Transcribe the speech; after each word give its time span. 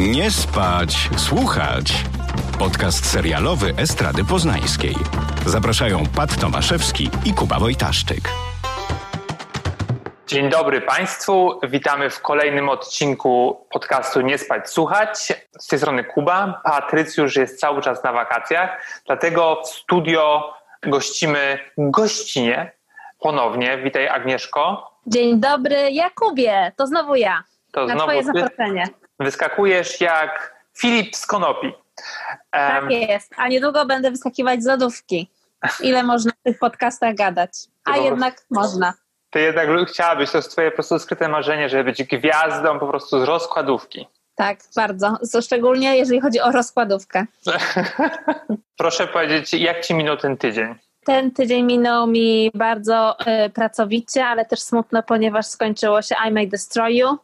Nie 0.00 0.30
spać, 0.30 1.10
słuchać. 1.16 1.92
Podcast 2.58 3.10
serialowy 3.10 3.74
Estrady 3.78 4.24
Poznańskiej. 4.24 4.94
Zapraszają 5.46 6.02
Pat 6.16 6.40
Tomaszewski 6.40 7.10
i 7.24 7.34
Kuba 7.34 7.58
Wojtaszczyk. 7.58 8.20
Dzień 10.26 10.48
dobry 10.48 10.80
Państwu. 10.80 11.60
Witamy 11.68 12.10
w 12.10 12.20
kolejnym 12.20 12.68
odcinku 12.68 13.66
podcastu 13.70 14.20
Nie 14.20 14.38
spać, 14.38 14.70
słuchać. 14.70 15.32
Z 15.58 15.66
tej 15.66 15.78
strony 15.78 16.04
Kuba. 16.04 16.60
Patrycjusz 16.64 17.36
jest 17.36 17.60
cały 17.60 17.82
czas 17.82 18.04
na 18.04 18.12
wakacjach, 18.12 18.82
dlatego 19.06 19.62
w 19.64 19.68
studio 19.68 20.54
gościmy 20.82 21.58
gościnie 21.78 22.72
ponownie. 23.18 23.78
Witaj 23.78 24.08
Agnieszko. 24.08 24.90
Dzień 25.06 25.40
dobry 25.40 25.90
Jakubie, 25.90 26.72
to 26.76 26.86
znowu 26.86 27.14
ja. 27.14 27.42
To 27.72 27.86
na 27.86 27.94
znowu 27.94 28.02
twoje 28.02 28.20
ty 28.20 28.26
zaproszenie. 28.26 28.84
Wyskakujesz 29.20 30.00
jak 30.00 30.54
Filip 30.78 31.16
z 31.16 31.26
Konopi. 31.26 31.72
Tak 32.50 32.90
jest. 32.90 33.34
A 33.36 33.48
niedługo 33.48 33.86
będę 33.86 34.10
wyskakiwać 34.10 34.62
z 34.62 34.66
lodówki. 34.66 35.30
Ile 35.80 36.02
można 36.02 36.32
w 36.32 36.42
tych 36.42 36.58
podcastach 36.58 37.14
gadać? 37.14 37.50
A 37.84 37.92
po 37.92 38.00
jednak 38.00 38.42
można. 38.50 38.94
Ty 39.30 39.40
jednak 39.40 39.88
chciałabyś, 39.88 40.30
to 40.30 40.38
jest 40.38 40.50
twoje 40.50 40.70
po 40.70 40.74
prostu 40.74 40.98
skryte 40.98 41.28
marzenie, 41.28 41.68
żeby 41.68 41.84
być 41.84 42.02
gwiazdą 42.02 42.78
po 42.78 42.86
prostu 42.86 43.20
z 43.20 43.22
rozkładówki. 43.22 44.06
Tak, 44.34 44.58
bardzo. 44.76 45.16
Co 45.30 45.42
Szczególnie 45.42 45.96
jeżeli 45.96 46.20
chodzi 46.20 46.40
o 46.40 46.52
rozkładówkę. 46.52 47.26
Proszę 48.76 49.06
powiedzieć, 49.06 49.54
jak 49.54 49.84
ci 49.84 49.94
minął 49.94 50.16
ten 50.16 50.36
tydzień? 50.36 50.74
Ten 51.04 51.30
tydzień 51.30 51.64
minął 51.64 52.06
mi 52.06 52.50
bardzo 52.54 53.18
e, 53.18 53.50
pracowicie, 53.50 54.26
ale 54.26 54.44
też 54.44 54.60
smutno, 54.60 55.02
ponieważ 55.02 55.46
skończyło 55.46 56.02
się 56.02 56.14
I 56.28 56.32
May 56.32 56.48
Destroy 56.48 56.92
You. 56.92 57.18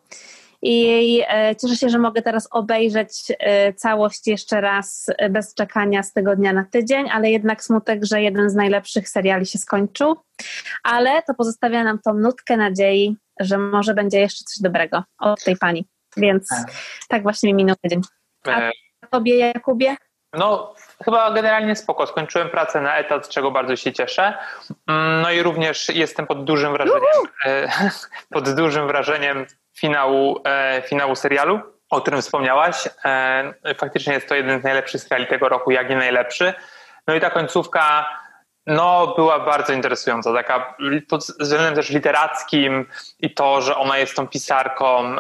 I 0.69 1.23
e, 1.29 1.57
cieszę 1.57 1.77
się, 1.77 1.89
że 1.89 1.99
mogę 1.99 2.23
teraz 2.23 2.49
obejrzeć 2.51 3.33
e, 3.39 3.73
całość 3.73 4.27
jeszcze 4.27 4.61
raz 4.61 5.07
e, 5.19 5.31
bez 5.31 5.55
czekania 5.55 6.03
z 6.03 6.13
tygodnia 6.13 6.53
na 6.53 6.65
tydzień, 6.65 7.11
ale 7.11 7.31
jednak 7.31 7.63
smutek, 7.65 8.05
że 8.05 8.23
jeden 8.23 8.51
z 8.51 8.55
najlepszych 8.55 9.09
seriali 9.09 9.47
się 9.47 9.59
skończył. 9.59 10.17
Ale 10.83 11.23
to 11.23 11.35
pozostawia 11.35 11.85
nam 11.85 11.99
tą 12.05 12.15
nutkę 12.15 12.57
nadziei, 12.57 13.17
że 13.41 13.59
może 13.59 13.95
będzie 13.95 14.21
jeszcze 14.21 14.45
coś 14.45 14.63
dobrego 14.63 15.05
od 15.19 15.45
tej 15.45 15.57
pani. 15.57 15.87
Więc 16.17 16.49
tak 17.09 17.23
właśnie 17.23 17.49
mi 17.49 17.55
minął 17.55 17.77
tydzień. 17.83 18.01
A 18.47 18.71
tobie, 19.11 19.37
Jakubie? 19.37 19.97
No, 20.33 20.75
chyba 21.05 21.31
generalnie 21.31 21.77
spoko. 21.77 22.07
Skończyłem 22.07 22.51
pracę 22.51 22.81
na 22.81 22.97
etat, 22.97 23.27
z 23.27 23.29
czego 23.29 23.51
bardzo 23.51 23.77
się 23.77 23.93
cieszę. 23.93 24.35
Mm, 24.89 25.23
No 25.23 25.31
i 25.31 25.43
również 25.43 25.89
jestem 25.89 26.27
pod 26.27 26.45
dużym 26.45 26.73
wrażeniem, 26.73 27.03
pod 28.31 28.55
dużym 28.55 28.87
wrażeniem 28.87 29.47
finału, 29.79 30.41
e, 30.45 30.83
finału 30.87 31.17
serialu, 31.17 31.61
o 31.91 32.01
którym 32.01 32.23
wspomniałaś. 32.23 32.89
E, 33.05 33.75
Faktycznie 33.75 34.13
jest 34.13 34.29
to 34.29 34.35
jeden 34.35 34.61
z 34.61 34.65
najlepszych 34.65 35.01
seriali 35.01 35.27
tego 35.27 35.49
roku, 35.49 35.71
jak 35.71 35.91
nie 35.91 35.97
najlepszy. 35.97 36.55
No 37.07 37.15
i 37.15 37.21
ta 37.21 37.31
końcówka 37.31 38.07
no, 38.67 39.15
była 39.17 39.39
bardzo 39.41 39.73
interesująca, 39.73 40.33
taka 40.33 40.77
pod 41.09 41.21
względem 41.21 41.75
też 41.75 41.91
literackim 41.91 42.87
i 43.21 43.35
to, 43.35 43.61
że 43.61 43.77
ona 43.77 43.99
jest 43.99 44.17
tą 44.17 44.29
pisarką 44.29 45.17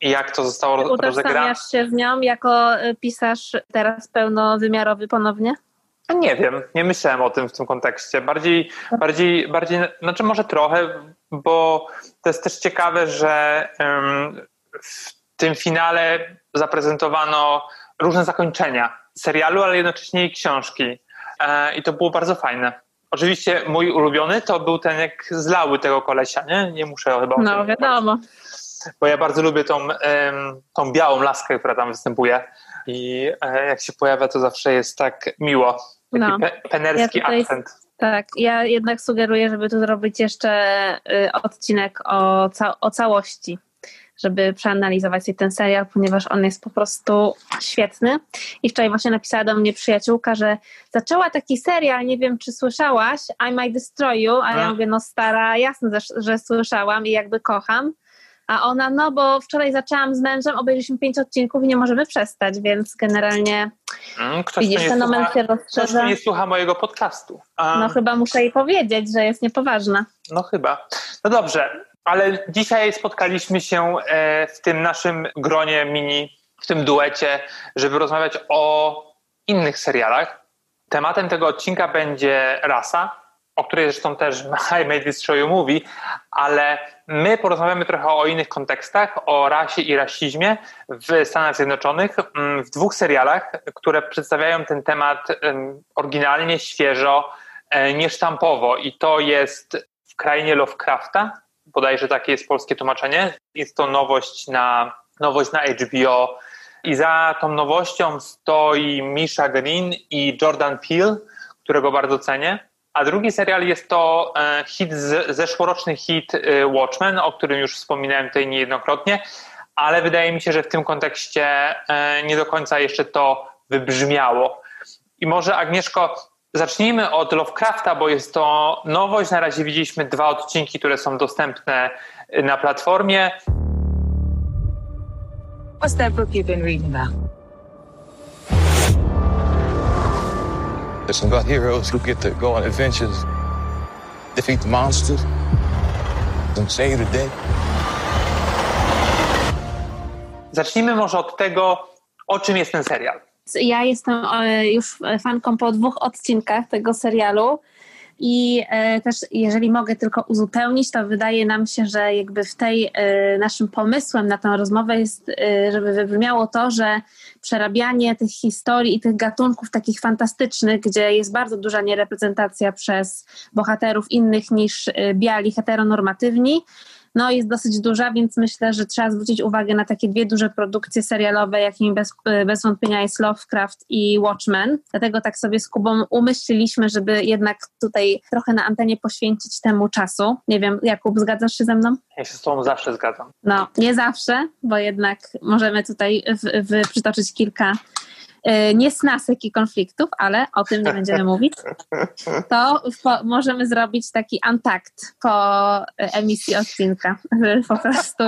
i 0.00 0.10
jak 0.10 0.36
to 0.36 0.44
zostało 0.44 0.76
rozegrane. 0.76 1.10
Utożsamiasz 1.10 1.70
się 1.70 1.88
z 1.88 1.92
nią 1.92 2.20
jako 2.20 2.82
y, 2.82 2.94
pisarz 2.94 3.56
teraz 3.72 4.08
pełnowymiarowy 4.08 5.08
ponownie? 5.08 5.54
Nie 6.14 6.36
wiem, 6.36 6.62
nie 6.74 6.84
myślałem 6.84 7.22
o 7.22 7.30
tym 7.30 7.48
w 7.48 7.52
tym 7.52 7.66
kontekście. 7.66 8.20
Bardziej, 8.20 8.70
bardziej, 8.98 9.48
bardziej, 9.48 9.80
znaczy 10.02 10.22
może 10.22 10.44
trochę, 10.44 10.88
bo 11.32 11.86
to 12.22 12.30
jest 12.30 12.44
też 12.44 12.58
ciekawe, 12.58 13.06
że 13.06 13.68
w 14.82 15.12
tym 15.36 15.54
finale 15.54 16.36
zaprezentowano 16.54 17.68
różne 18.02 18.24
zakończenia 18.24 18.98
serialu, 19.18 19.62
ale 19.62 19.76
jednocześnie 19.76 20.24
i 20.26 20.32
książki. 20.32 20.98
E, 21.40 21.74
I 21.74 21.82
to 21.82 21.92
było 21.92 22.10
bardzo 22.10 22.34
fajne. 22.34 22.80
Oczywiście 23.10 23.62
mój 23.68 23.90
ulubiony 23.90 24.42
to 24.42 24.60
był 24.60 24.78
ten, 24.78 24.98
jak 25.00 25.24
zlały 25.30 25.78
tego 25.78 26.02
kolesia, 26.02 26.42
nie? 26.44 26.72
Nie 26.72 26.86
muszę 26.86 27.20
chyba 27.20 27.36
No 27.38 27.64
wiadomo. 27.66 28.18
bo 29.00 29.06
ja 29.06 29.18
bardzo 29.18 29.42
lubię 29.42 29.64
tą, 29.64 29.88
tą 30.76 30.92
białą 30.92 31.22
laskę, 31.22 31.58
która 31.58 31.74
tam 31.74 31.88
występuje 31.92 32.44
i 32.86 33.30
e, 33.40 33.66
jak 33.66 33.80
się 33.80 33.92
pojawia, 33.92 34.28
to 34.28 34.40
zawsze 34.40 34.72
jest 34.72 34.98
tak 34.98 35.30
miło. 35.40 35.76
No. 36.12 36.38
pe- 36.38 36.60
penerski 36.70 37.18
Ja 37.18 37.24
tutaj- 37.24 37.40
akcent. 37.40 37.66
Tak, 37.96 38.26
ja 38.36 38.64
jednak 38.64 39.00
sugeruję, 39.00 39.50
żeby 39.50 39.68
tu 39.68 39.78
zrobić 39.80 40.20
jeszcze 40.20 40.50
y, 41.26 41.32
odcinek 41.32 42.00
o, 42.04 42.48
ca- 42.50 42.80
o 42.80 42.90
całości, 42.90 43.58
żeby 44.22 44.52
przeanalizować 44.52 45.22
ten 45.38 45.50
serial, 45.52 45.86
ponieważ 45.86 46.26
on 46.30 46.44
jest 46.44 46.62
po 46.64 46.70
prostu 46.70 47.34
świetny. 47.60 48.18
I 48.62 48.68
wczoraj 48.70 48.88
właśnie 48.88 49.10
napisała 49.10 49.44
do 49.44 49.54
mnie 49.54 49.72
przyjaciółka, 49.72 50.34
że 50.34 50.56
zaczęła 50.90 51.30
taki 51.30 51.56
serial, 51.56 52.06
nie 52.06 52.18
wiem 52.18 52.38
czy 52.38 52.52
słyszałaś, 52.52 53.20
I 53.48 53.52
Might 53.52 53.72
Destroy 53.72 54.16
You, 54.18 54.40
a 54.42 54.52
ja 54.56 54.70
mówię, 54.70 54.86
no 54.86 55.00
stara, 55.00 55.56
jasne, 55.56 56.00
że, 56.00 56.22
że 56.22 56.38
słyszałam 56.38 57.06
i 57.06 57.10
jakby 57.10 57.40
kocham. 57.40 57.92
A 58.48 58.62
ona, 58.62 58.90
no 58.90 59.12
bo 59.12 59.40
wczoraj 59.40 59.72
zaczęłam 59.72 60.14
z 60.14 60.20
mężem, 60.20 60.58
obejrzeliśmy 60.58 60.98
pięć 60.98 61.18
odcinków 61.18 61.64
i 61.64 61.66
nie 61.66 61.76
możemy 61.76 62.06
przestać, 62.06 62.60
więc 62.60 62.96
generalnie 62.96 63.70
Ktoś, 64.46 64.64
widzisz, 64.64 64.88
fenomen 64.88 65.24
słucha, 65.24 65.34
się 65.34 65.44
ktoś 65.44 65.56
rozszerza. 65.58 66.06
nie 66.06 66.16
słucha 66.16 66.46
mojego 66.46 66.74
podcastu. 66.74 67.40
No 67.58 67.88
chyba 67.88 68.16
muszę 68.16 68.40
jej 68.40 68.52
powiedzieć, 68.52 69.12
że 69.12 69.24
jest 69.24 69.42
niepoważna. 69.42 70.04
no 70.30 70.42
chyba. 70.42 70.88
No 71.24 71.30
dobrze, 71.30 71.84
ale 72.04 72.44
dzisiaj 72.48 72.92
spotkaliśmy 72.92 73.60
się 73.60 73.96
e, 73.98 74.46
w 74.46 74.60
tym 74.60 74.82
naszym 74.82 75.28
gronie 75.36 75.84
mini, 75.84 76.38
w 76.62 76.66
tym 76.66 76.84
duecie, 76.84 77.40
żeby 77.76 77.98
rozmawiać 77.98 78.38
o 78.48 79.02
innych 79.46 79.78
serialach. 79.78 80.46
Tematem 80.88 81.28
tego 81.28 81.46
odcinka 81.46 81.88
będzie 81.88 82.60
rasa, 82.62 83.20
o 83.58 83.64
której 83.64 83.84
zresztą 83.84 84.16
też 84.16 84.44
I 84.82 84.84
Made 84.84 85.00
This 85.00 85.22
Show 85.22 85.36
You 85.36 85.48
mówi, 85.48 85.84
ale 86.30 86.78
my 87.06 87.38
porozmawiamy 87.38 87.84
trochę 87.84 88.08
o 88.08 88.26
innych 88.26 88.48
kontekstach, 88.48 89.18
o 89.26 89.48
rasie 89.48 89.82
i 89.82 89.96
rasizmie 89.96 90.56
w 90.88 91.26
Stanach 91.26 91.56
Zjednoczonych 91.56 92.16
mm, 92.36 92.64
w 92.64 92.70
dwóch 92.70 92.94
serialach, 92.94 93.52
które 93.74 94.02
przedstawiają 94.02 94.64
ten 94.64 94.82
temat 94.82 95.26
em, 95.40 95.82
oryginalnie, 95.94 96.58
świeżo, 96.58 97.32
e, 97.70 97.94
niesztampowo 97.94 98.76
i 98.76 98.92
to 98.92 99.20
jest 99.20 99.88
w 100.10 100.16
krainie 100.16 100.54
Lovecrafta, 100.54 101.32
bodajże 101.66 102.08
takie 102.08 102.32
jest 102.32 102.48
polskie 102.48 102.76
tłumaczenie. 102.76 103.34
Jest 103.54 103.76
to 103.76 103.86
nowość 103.86 104.48
na, 104.48 104.94
nowość 105.20 105.52
na 105.52 105.60
HBO 105.62 106.38
i 106.84 106.94
za 106.94 107.34
tą 107.40 107.48
nowością 107.48 108.20
stoi 108.20 109.02
Misha 109.02 109.48
Green 109.48 109.92
i 110.10 110.38
Jordan 110.42 110.78
Peele, 110.88 111.16
którego 111.64 111.92
bardzo 111.92 112.18
cenię. 112.18 112.67
A 112.98 113.04
drugi 113.04 113.32
serial 113.32 113.66
jest 113.66 113.88
to 113.88 114.32
e, 114.36 114.64
hit, 114.66 114.92
zeszłoroczny 115.28 115.96
hit 115.96 116.34
e, 116.34 116.66
Watchmen, 116.66 117.18
o 117.18 117.32
którym 117.32 117.60
już 117.60 117.74
wspominałem 117.76 118.26
tutaj 118.26 118.46
niejednokrotnie, 118.46 119.22
ale 119.76 120.02
wydaje 120.02 120.32
mi 120.32 120.40
się, 120.40 120.52
że 120.52 120.62
w 120.62 120.68
tym 120.68 120.84
kontekście 120.84 121.46
e, 121.88 122.22
nie 122.22 122.36
do 122.36 122.46
końca 122.46 122.78
jeszcze 122.78 123.04
to 123.04 123.48
wybrzmiało. 123.70 124.62
I 125.18 125.26
może 125.26 125.56
Agnieszko, 125.56 126.14
zacznijmy 126.54 127.10
od 127.10 127.32
Lovecrafta, 127.32 127.94
bo 127.94 128.08
jest 128.08 128.34
to 128.34 128.82
nowość. 128.84 129.30
Na 129.30 129.40
razie 129.40 129.64
widzieliśmy 129.64 130.04
dwa 130.04 130.28
odcinki, 130.28 130.78
które 130.78 130.98
są 130.98 131.18
dostępne 131.18 131.90
na 132.42 132.56
platformie. 132.56 133.30
What's 135.80 135.98
that 135.98 136.12
book 136.12 136.28
you've 136.30 136.46
been 136.46 136.62
reading 136.62 136.96
about? 136.96 137.27
It's 141.08 141.22
about 141.22 141.46
heroes 141.46 141.88
who 141.88 141.98
get 141.98 142.20
to 142.20 142.30
go 142.30 142.52
on 142.52 142.64
adventures, 142.64 143.24
defeat 144.36 144.60
the 144.60 144.68
monsters, 144.68 145.24
and 146.58 146.70
save 146.70 146.98
the 146.98 147.04
day. 147.12 147.30
Zacznijmy 150.52 150.94
może 150.94 151.18
od 151.18 151.36
tego, 151.36 151.88
o 152.26 152.38
czym 152.38 152.56
jest 152.56 152.72
ten 152.72 152.84
serial. 152.84 153.20
Ja 153.54 153.84
jestem 153.84 154.24
e, 154.24 154.66
już 154.66 154.98
fanką 155.22 155.56
po 155.56 155.72
dwóch 155.72 155.96
odcinkach 156.00 156.68
tego 156.68 156.94
serialu 156.94 157.58
i 158.18 158.64
e, 158.68 159.00
też 159.00 159.16
jeżeli 159.30 159.70
mogę 159.70 159.96
tylko 159.96 160.24
uzupełnić, 160.28 160.90
to 160.90 161.06
wydaje 161.06 161.46
nam 161.46 161.66
się, 161.66 161.86
że 161.86 162.14
jakby 162.14 162.44
w 162.44 162.54
tej 162.54 162.90
e, 162.94 163.38
naszym 163.38 163.68
pomysłem 163.68 164.26
na 164.26 164.38
tę 164.38 164.56
rozmowę 164.56 165.00
jest, 165.00 165.28
e, 165.28 165.72
żeby 165.72 165.92
wybrzmiało 165.92 166.46
to, 166.46 166.70
że 166.70 167.00
przerabianie 167.40 168.16
tych 168.16 168.30
historii 168.30 168.96
i 168.96 169.00
tych 169.00 169.16
gatunków 169.16 169.70
takich 169.70 170.00
fantastycznych, 170.00 170.80
gdzie 170.80 171.12
jest 171.12 171.32
bardzo 171.32 171.56
duża 171.56 171.80
niereprezentacja 171.80 172.72
przez 172.72 173.26
bohaterów 173.52 174.10
innych 174.10 174.50
niż 174.50 174.90
biali 175.14 175.52
heteronormatywni, 175.52 176.64
no 177.18 177.30
jest 177.30 177.48
dosyć 177.48 177.80
duża, 177.80 178.12
więc 178.12 178.36
myślę, 178.36 178.72
że 178.72 178.86
trzeba 178.86 179.10
zwrócić 179.10 179.42
uwagę 179.42 179.74
na 179.74 179.84
takie 179.84 180.08
dwie 180.08 180.26
duże 180.26 180.50
produkcje 180.50 181.02
serialowe, 181.02 181.60
jakimi 181.60 181.94
bez, 181.94 182.12
bez 182.46 182.62
wątpienia 182.62 183.02
jest 183.02 183.20
Lovecraft 183.20 183.84
i 183.88 184.18
Watchmen. 184.18 184.78
Dlatego 184.90 185.20
tak 185.20 185.38
sobie 185.38 185.60
z 185.60 185.68
Kubą 185.68 186.04
umyśliliśmy, 186.10 186.88
żeby 186.88 187.24
jednak 187.24 187.58
tutaj 187.80 188.20
trochę 188.30 188.52
na 188.52 188.64
antenie 188.64 188.96
poświęcić 188.96 189.60
temu 189.60 189.88
czasu. 189.88 190.36
Nie 190.48 190.60
wiem, 190.60 190.80
Jakub, 190.82 191.18
zgadzasz 191.18 191.52
się 191.52 191.64
ze 191.64 191.74
mną? 191.74 191.96
Ja 192.16 192.24
się 192.24 192.34
z 192.34 192.40
tobą 192.40 192.64
zawsze 192.64 192.94
zgadzam. 192.94 193.30
No, 193.42 193.68
nie 193.78 193.94
zawsze, 193.94 194.48
bo 194.62 194.76
jednak 194.76 195.18
możemy 195.42 195.84
tutaj 195.84 196.22
w, 196.28 196.68
w, 196.68 196.90
przytoczyć 196.90 197.34
kilka 197.34 197.72
E, 198.42 198.74
nie 198.74 198.90
snasek 198.90 199.44
i 199.44 199.52
konfliktów, 199.52 200.10
ale 200.18 200.46
o 200.54 200.64
tym 200.64 200.82
nie 200.82 200.92
będziemy 200.92 201.24
mówić, 201.32 201.52
to 202.48 202.82
po, 203.02 203.24
możemy 203.24 203.66
zrobić 203.66 204.10
taki 204.10 204.38
antakt 204.42 205.14
po 205.22 205.84
emisji 205.96 206.56
odcinka, 206.56 207.18
po 207.68 207.78
prostu 207.78 208.24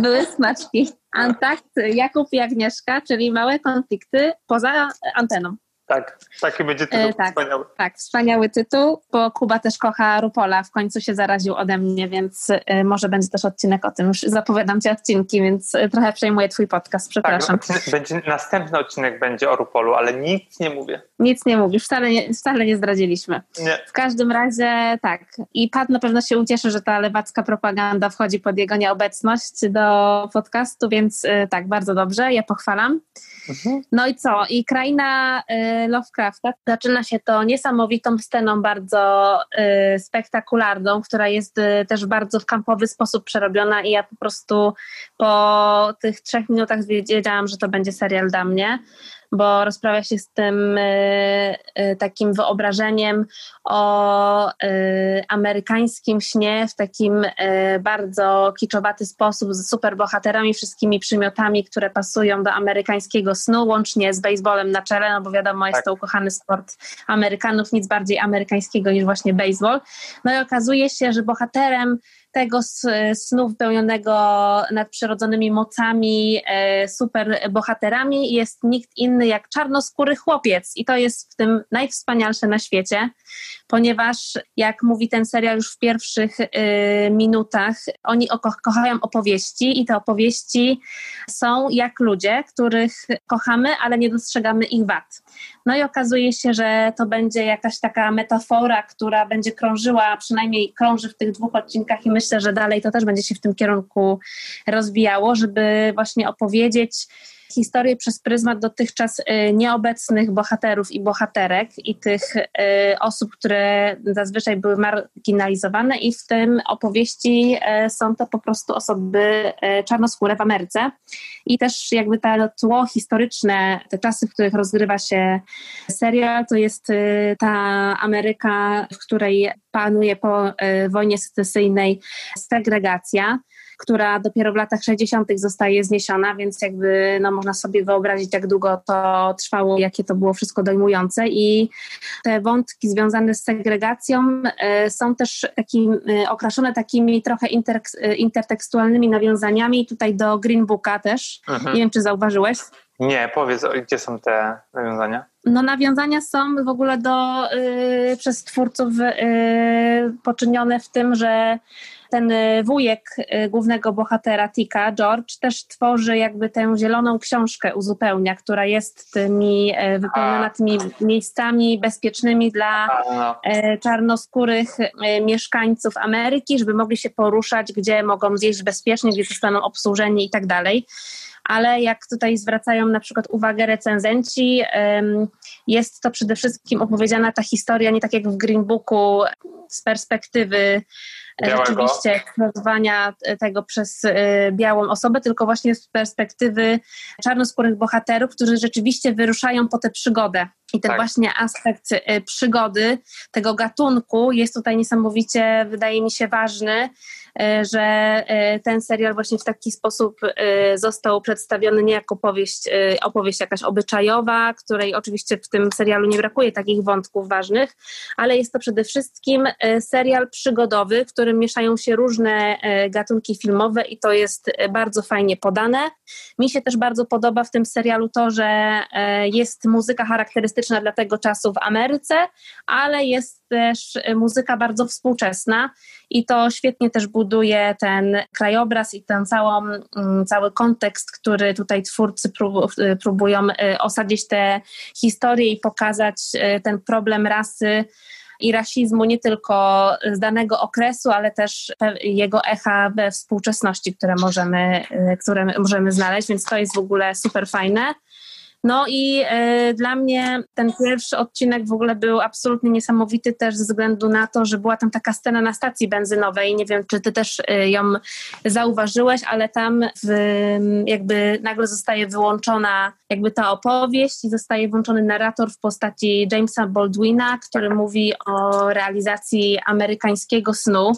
były 0.00 0.26
smaczki. 0.26 0.88
Antakt 1.12 1.64
Jakub 1.76 2.28
i 2.32 2.40
Agnieszka, 2.40 3.00
czyli 3.00 3.32
małe 3.32 3.58
konflikty 3.58 4.32
poza 4.46 4.88
anteną. 5.14 5.56
Tak, 5.86 6.18
taki 6.40 6.64
będzie 6.64 6.86
tytuł 6.86 7.08
e, 7.08 7.14
tak, 7.14 7.28
wspaniały. 7.28 7.64
Tak, 7.76 7.96
wspaniały 7.96 8.48
tytuł, 8.48 9.02
bo 9.12 9.30
Kuba 9.30 9.58
też 9.58 9.78
kocha 9.78 10.20
Rupola, 10.20 10.62
w 10.62 10.70
końcu 10.70 11.00
się 11.00 11.14
zaraził 11.14 11.54
ode 11.54 11.78
mnie, 11.78 12.08
więc 12.08 12.46
e, 12.66 12.84
może 12.84 13.08
będzie 13.08 13.28
też 13.28 13.44
odcinek 13.44 13.84
o 13.84 13.90
tym. 13.90 14.06
Już 14.06 14.20
zapowiadam 14.20 14.80
ci 14.80 14.88
odcinki, 14.88 15.42
więc 15.42 15.74
e, 15.74 15.88
trochę 15.88 16.12
przejmuję 16.12 16.48
twój 16.48 16.68
podcast, 16.68 17.10
przepraszam. 17.10 17.58
Tak, 17.58 17.68
no, 17.86 17.92
będzie, 17.92 18.22
następny 18.26 18.78
odcinek 18.78 19.20
będzie 19.20 19.50
o 19.50 19.56
Rupolu, 19.56 19.94
ale 19.94 20.14
nic 20.14 20.60
nie 20.60 20.70
mówię. 20.70 21.02
Nic 21.18 21.46
nie 21.46 21.56
mówisz, 21.56 21.84
wcale 21.84 22.10
nie, 22.10 22.34
wcale 22.34 22.66
nie 22.66 22.76
zdradziliśmy. 22.76 23.42
Nie. 23.58 23.78
W 23.86 23.92
każdym 23.92 24.32
razie 24.32 24.98
tak. 25.02 25.20
I 25.54 25.68
Pat 25.68 25.88
na 25.88 25.98
pewno 25.98 26.20
się 26.20 26.38
ucieszy, 26.38 26.70
że 26.70 26.82
ta 26.82 26.98
lewacka 26.98 27.42
propaganda 27.42 28.10
wchodzi 28.10 28.40
pod 28.40 28.58
jego 28.58 28.76
nieobecność 28.76 29.68
do 29.70 30.28
podcastu, 30.32 30.88
więc 30.88 31.24
y, 31.24 31.48
tak, 31.50 31.68
bardzo 31.68 31.94
dobrze, 31.94 32.32
ja 32.32 32.42
pochwalam. 32.42 33.00
Mhm. 33.48 33.82
No 33.92 34.06
i 34.06 34.14
co? 34.14 34.44
I 34.48 34.64
kraina 34.64 35.42
y, 35.50 35.88
Lovecrafta 35.88 36.52
zaczyna 36.66 37.02
się 37.02 37.20
to 37.20 37.44
niesamowitą 37.44 38.18
sceną 38.18 38.62
bardzo 38.62 39.38
y, 39.94 39.98
spektakularną, 39.98 41.02
która 41.02 41.28
jest 41.28 41.56
też 41.88 42.04
w 42.04 42.08
bardzo 42.08 42.40
w 42.40 42.46
kampowy 42.46 42.86
sposób 42.86 43.24
przerobiona 43.24 43.82
i 43.82 43.90
ja 43.90 44.02
po 44.02 44.16
prostu 44.16 44.74
po 45.16 45.94
tych 46.00 46.20
trzech 46.20 46.48
minutach 46.48 46.84
wiedziałam, 46.86 47.46
że 47.46 47.56
to 47.56 47.68
będzie 47.68 47.92
serial 47.92 48.30
dla 48.30 48.44
mnie 48.44 48.78
bo 49.32 49.64
rozprawia 49.64 50.02
się 50.02 50.18
z 50.18 50.28
tym 50.28 50.78
y, 50.78 51.56
y, 51.78 51.96
takim 51.96 52.34
wyobrażeniem 52.34 53.26
o 53.64 54.50
y, 54.50 55.24
amerykańskim 55.28 56.20
śnie 56.20 56.66
w 56.68 56.74
takim 56.74 57.26
bardzo 57.80 58.54
kiczowaty 58.60 59.06
sposób 59.06 59.54
z 59.54 59.68
superbohaterami, 59.68 60.54
wszystkimi 60.54 61.00
przymiotami, 61.00 61.64
które 61.64 61.90
pasują 61.90 62.42
do 62.42 62.52
amerykańskiego 62.52 63.34
snu, 63.34 63.66
łącznie 63.66 64.14
z 64.14 64.20
baseballem 64.20 64.70
na 64.70 64.82
czele, 64.82 65.10
no 65.10 65.20
bo 65.20 65.30
wiadomo, 65.30 65.66
jest 65.66 65.76
tak. 65.76 65.84
to 65.84 65.92
ukochany 65.92 66.30
sport 66.30 66.76
Amerykanów, 67.06 67.72
nic 67.72 67.86
bardziej 67.86 68.18
amerykańskiego 68.18 68.90
niż 68.90 69.04
właśnie 69.04 69.34
baseball. 69.34 69.80
No 70.24 70.34
i 70.34 70.38
okazuje 70.38 70.90
się, 70.90 71.12
że 71.12 71.22
bohaterem 71.22 71.98
tego 72.36 72.60
snu 73.14 73.48
wypełnionego 73.48 74.12
nadprzyrodzonymi 74.72 75.50
mocami, 75.50 76.40
e, 76.46 76.88
super 76.88 77.40
bohaterami 77.50 78.32
jest 78.32 78.58
nikt 78.62 78.90
inny 78.96 79.26
jak 79.26 79.48
czarnoskóry 79.48 80.16
chłopiec 80.16 80.72
i 80.76 80.84
to 80.84 80.96
jest 80.96 81.32
w 81.32 81.36
tym 81.36 81.62
najwspanialsze 81.72 82.46
na 82.46 82.58
świecie, 82.58 83.10
ponieważ 83.66 84.38
jak 84.56 84.82
mówi 84.82 85.08
ten 85.08 85.26
serial 85.26 85.56
już 85.56 85.72
w 85.72 85.78
pierwszych 85.78 86.40
y, 86.40 86.48
minutach, 87.10 87.76
oni 88.04 88.28
kochają 88.62 89.00
opowieści 89.00 89.80
i 89.80 89.84
te 89.84 89.96
opowieści 89.96 90.80
są 91.30 91.68
jak 91.70 92.00
ludzie, 92.00 92.44
których 92.52 92.92
kochamy, 93.26 93.68
ale 93.82 93.98
nie 93.98 94.10
dostrzegamy 94.10 94.64
ich 94.64 94.86
wad. 94.86 95.22
No 95.66 95.76
i 95.76 95.82
okazuje 95.82 96.32
się, 96.32 96.54
że 96.54 96.92
to 96.96 97.06
będzie 97.06 97.44
jakaś 97.44 97.80
taka 97.80 98.10
metafora, 98.10 98.82
która 98.82 99.26
będzie 99.26 99.52
krążyła, 99.52 100.16
przynajmniej 100.16 100.72
krąży 100.72 101.08
w 101.08 101.16
tych 101.16 101.32
dwóch 101.32 101.54
odcinkach 101.54 102.06
i 102.06 102.10
myślę, 102.10 102.25
że 102.38 102.52
dalej 102.52 102.82
to 102.82 102.90
też 102.90 103.04
będzie 103.04 103.22
się 103.22 103.34
w 103.34 103.40
tym 103.40 103.54
kierunku 103.54 104.18
rozwijało, 104.66 105.34
żeby 105.34 105.92
właśnie 105.94 106.28
opowiedzieć 106.28 107.06
historię 107.52 107.96
przez 107.96 108.20
pryzmat 108.20 108.58
dotychczas 108.58 109.18
y, 109.18 109.24
nieobecnych 109.52 110.30
bohaterów 110.30 110.92
i 110.92 111.00
bohaterek 111.00 111.68
i 111.78 111.94
tych 111.94 112.36
y, 112.36 112.42
osób, 113.00 113.32
które 113.32 113.96
zazwyczaj 114.04 114.56
były 114.56 114.76
marginalizowane 114.76 115.96
i 115.96 116.12
w 116.12 116.26
tym 116.26 116.60
opowieści 116.68 117.56
y, 117.86 117.90
są 117.90 118.16
to 118.16 118.26
po 118.26 118.38
prostu 118.38 118.74
osoby 118.74 119.52
czarnoskóre 119.88 120.36
w 120.36 120.40
Ameryce. 120.40 120.90
I 121.46 121.58
też 121.58 121.92
jakby 121.92 122.18
to 122.18 122.28
tło 122.60 122.86
historyczne, 122.86 123.80
te 123.90 123.98
czasy, 123.98 124.26
w 124.26 124.32
których 124.32 124.54
rozgrywa 124.54 124.98
się 124.98 125.40
serial, 125.90 126.46
to 126.46 126.56
jest 126.56 126.86
ta 127.38 127.48
Ameryka, 128.00 128.86
w 128.92 128.98
której 128.98 129.50
panuje 129.70 130.16
po 130.16 130.52
wojnie 130.88 131.18
secesyjnej 131.18 132.00
segregacja 132.36 133.38
która 133.76 134.20
dopiero 134.20 134.52
w 134.52 134.56
latach 134.56 134.82
60. 134.82 135.28
zostaje 135.34 135.84
zniesiona, 135.84 136.34
więc 136.34 136.62
jakby 136.62 137.18
no, 137.20 137.30
można 137.30 137.54
sobie 137.54 137.84
wyobrazić, 137.84 138.34
jak 138.34 138.46
długo 138.46 138.82
to 138.86 139.34
trwało, 139.38 139.78
jakie 139.78 140.04
to 140.04 140.14
było 140.14 140.34
wszystko 140.34 140.62
dojmujące. 140.62 141.28
I 141.28 141.70
te 142.24 142.40
wątki 142.40 142.88
związane 142.88 143.34
z 143.34 143.42
segregacją 143.42 144.42
y, 144.86 144.90
są 144.90 145.14
też 145.14 145.46
taki, 145.56 145.88
y, 146.10 146.28
okraszone 146.28 146.72
takimi 146.72 147.22
trochę 147.22 147.46
inter, 147.46 147.80
y, 148.04 148.14
intertekstualnymi 148.14 149.08
nawiązaniami 149.08 149.86
tutaj 149.86 150.14
do 150.14 150.38
Green 150.38 150.66
Booka 150.66 150.98
też. 150.98 151.40
Mhm. 151.48 151.74
Nie 151.74 151.80
wiem, 151.80 151.90
czy 151.90 152.02
zauważyłeś. 152.02 152.58
Nie, 153.00 153.30
powiedz, 153.34 153.64
gdzie 153.86 153.98
są 153.98 154.18
te 154.18 154.58
nawiązania? 154.74 155.24
No 155.44 155.62
nawiązania 155.62 156.20
są 156.20 156.64
w 156.64 156.68
ogóle 156.68 156.98
do, 156.98 157.44
y, 157.52 158.16
przez 158.18 158.44
twórców 158.44 158.92
y, 159.00 160.14
poczynione 160.22 160.80
w 160.80 160.88
tym, 160.88 161.14
że 161.14 161.58
ten 162.10 162.30
y, 162.30 162.62
wujek 162.64 163.10
y, 163.18 163.48
głównego 163.48 163.92
bohatera 163.92 164.48
Tika, 164.48 164.92
George, 164.92 165.38
też 165.40 165.66
tworzy 165.66 166.18
jakby 166.18 166.50
tę 166.50 166.74
zieloną 166.76 167.18
książkę, 167.18 167.74
uzupełnia, 167.74 168.34
która 168.34 168.64
jest 168.64 169.12
tymi 169.12 169.72
y, 169.94 169.98
wypełniona 169.98 170.50
tymi 170.50 170.78
miejscami 171.00 171.78
bezpiecznymi 171.78 172.52
dla 172.52 173.02
no. 173.10 173.40
czarnoskórych 173.82 174.76
mieszkańców 175.22 175.96
Ameryki, 175.96 176.58
żeby 176.58 176.74
mogli 176.74 176.96
się 176.96 177.10
poruszać, 177.10 177.72
gdzie 177.72 178.02
mogą 178.02 178.36
zjeść 178.36 178.62
bezpiecznie, 178.62 179.10
gdzie 179.10 179.24
zostaną 179.24 179.62
obsłużeni 179.62 180.26
i 180.26 180.30
tak 180.30 180.46
dalej 180.46 180.86
ale 181.48 181.80
jak 181.80 181.98
tutaj 182.10 182.36
zwracają 182.36 182.86
na 182.86 183.00
przykład 183.00 183.26
uwagę 183.30 183.66
recenzenci, 183.66 184.62
jest 185.66 186.00
to 186.00 186.10
przede 186.10 186.36
wszystkim 186.36 186.82
opowiedziana 186.82 187.32
ta 187.32 187.42
historia 187.42 187.90
nie 187.90 188.00
tak 188.00 188.12
jak 188.12 188.28
w 188.28 188.36
Green 188.36 188.64
Booku 188.64 189.22
z 189.68 189.82
perspektywy 189.82 190.82
Białego. 191.42 191.64
rzeczywiście 191.64 192.14
eksploatowania 192.14 193.14
tego 193.40 193.62
przez 193.62 194.04
y, 194.04 194.12
białą 194.52 194.88
osobę, 194.88 195.20
tylko 195.20 195.44
właśnie 195.44 195.74
z 195.74 195.88
perspektywy 195.88 196.80
czarnoskórych 197.22 197.76
bohaterów, 197.76 198.30
którzy 198.30 198.56
rzeczywiście 198.56 199.12
wyruszają 199.12 199.68
po 199.68 199.78
tę 199.78 199.90
przygodę. 199.90 200.48
I 200.72 200.80
ten 200.80 200.88
tak. 200.88 200.98
właśnie 200.98 201.30
aspekt 201.38 201.88
przygody 202.24 202.98
tego 203.30 203.54
gatunku 203.54 204.32
jest 204.32 204.54
tutaj 204.54 204.76
niesamowicie, 204.76 205.66
wydaje 205.70 206.02
mi 206.02 206.10
się, 206.10 206.28
ważny, 206.28 206.88
że 207.72 208.24
ten 208.64 208.80
serial 208.80 209.14
właśnie 209.14 209.38
w 209.38 209.44
taki 209.44 209.72
sposób 209.72 210.20
został 210.74 211.20
przedstawiony 211.20 211.82
nie 211.82 211.92
jako 211.92 212.14
opowieść, 212.14 212.68
opowieść 213.02 213.40
jakaś 213.40 213.62
obyczajowa, 213.62 214.54
której 214.54 214.94
oczywiście 214.94 215.36
w 215.36 215.48
tym 215.48 215.72
serialu 215.72 216.06
nie 216.06 216.18
brakuje 216.18 216.52
takich 216.52 216.82
wątków 216.82 217.28
ważnych, 217.28 217.76
ale 218.16 218.36
jest 218.36 218.52
to 218.52 218.58
przede 218.58 218.84
wszystkim 218.84 219.44
serial 219.80 220.30
przygodowy, 220.30 221.04
w 221.04 221.12
którym 221.12 221.38
mieszają 221.38 221.76
się 221.76 221.96
różne 221.96 222.56
gatunki 222.90 223.36
filmowe 223.42 223.82
i 223.82 223.98
to 223.98 224.12
jest 224.12 224.50
bardzo 224.70 225.02
fajnie 225.02 225.36
podane. 225.36 225.78
Mi 226.38 226.50
się 226.50 226.62
też 226.62 226.76
bardzo 226.76 227.06
podoba 227.06 227.44
w 227.44 227.50
tym 227.50 227.66
serialu 227.66 228.08
to, 228.08 228.30
że 228.30 228.80
jest 229.32 229.64
muzyka 229.64 230.04
charakterystyczna 230.04 230.80
dla 230.80 230.92
tego 230.92 231.18
czasu 231.18 231.52
w 231.52 231.58
Ameryce, 231.60 232.14
ale 232.66 233.04
jest 233.04 233.42
też 233.48 233.98
muzyka 234.14 234.56
bardzo 234.56 234.86
współczesna 234.86 235.70
i 236.10 236.24
to 236.24 236.50
świetnie 236.50 236.90
też 236.90 237.06
buduje 237.06 237.25
ten 237.78 238.16
krajobraz 238.32 238.94
i 238.94 239.02
ten 239.02 239.26
całą, 239.26 239.62
mm, 239.96 240.26
cały 240.26 240.52
kontekst, 240.52 241.12
który 241.12 241.54
tutaj 241.54 241.82
twórcy 241.82 242.32
próbują 243.02 243.48
y, 243.50 243.78
osadzić 243.78 244.28
tę 244.28 244.60
historię 244.96 245.52
i 245.52 245.60
pokazać 245.60 246.16
y, 246.34 246.60
ten 246.60 246.80
problem 246.80 247.26
rasy 247.26 247.84
i 248.40 248.52
rasizmu 248.52 249.04
nie 249.04 249.18
tylko 249.18 249.90
z 250.12 250.18
danego 250.18 250.60
okresu, 250.60 251.10
ale 251.10 251.30
też 251.30 251.72
jego 252.00 252.44
echa 252.44 252.90
we 252.96 253.10
współczesności, 253.10 253.94
które 253.94 254.14
możemy, 254.20 254.84
y, 255.12 255.16
które 255.22 255.44
możemy 255.58 255.92
znaleźć, 255.92 256.28
więc 256.28 256.44
to 256.44 256.58
jest 256.58 256.74
w 256.74 256.78
ogóle 256.78 257.14
super 257.14 257.48
fajne. 257.48 257.94
No 258.64 258.84
i 258.88 259.22
y, 259.70 259.74
dla 259.74 259.94
mnie 259.94 260.42
ten 260.54 260.72
pierwszy 260.84 261.16
odcinek 261.16 261.66
w 261.66 261.72
ogóle 261.72 261.94
był 261.94 262.20
absolutnie 262.20 262.70
niesamowity 262.70 263.32
też 263.32 263.56
ze 263.56 263.64
względu 263.64 264.08
na 264.08 264.26
to, 264.26 264.44
że 264.44 264.58
była 264.58 264.76
tam 264.76 264.90
taka 264.90 265.12
scena 265.12 265.40
na 265.40 265.52
stacji 265.52 265.88
benzynowej. 265.88 266.56
Nie 266.56 266.66
wiem, 266.66 266.84
czy 266.90 267.00
ty 267.00 267.12
też 267.12 267.38
y, 267.38 267.70
ją 267.70 267.82
zauważyłeś, 268.44 269.24
ale 269.24 269.48
tam 269.48 269.84
w, 270.04 270.08
jakby 270.86 271.38
nagle 271.42 271.66
zostaje 271.66 272.06
wyłączona 272.06 272.92
jakby 273.10 273.30
ta 273.30 273.50
opowieść 273.50 274.24
i 274.24 274.30
zostaje 274.30 274.68
włączony 274.68 275.02
narrator 275.02 275.50
w 275.50 275.58
postaci 275.58 276.28
Jamesa 276.32 276.66
Baldwina, 276.66 277.38
który 277.48 277.74
mówi 277.74 278.12
o 278.26 278.68
realizacji 278.72 279.58
amerykańskiego 279.66 280.54
snu. 280.54 280.92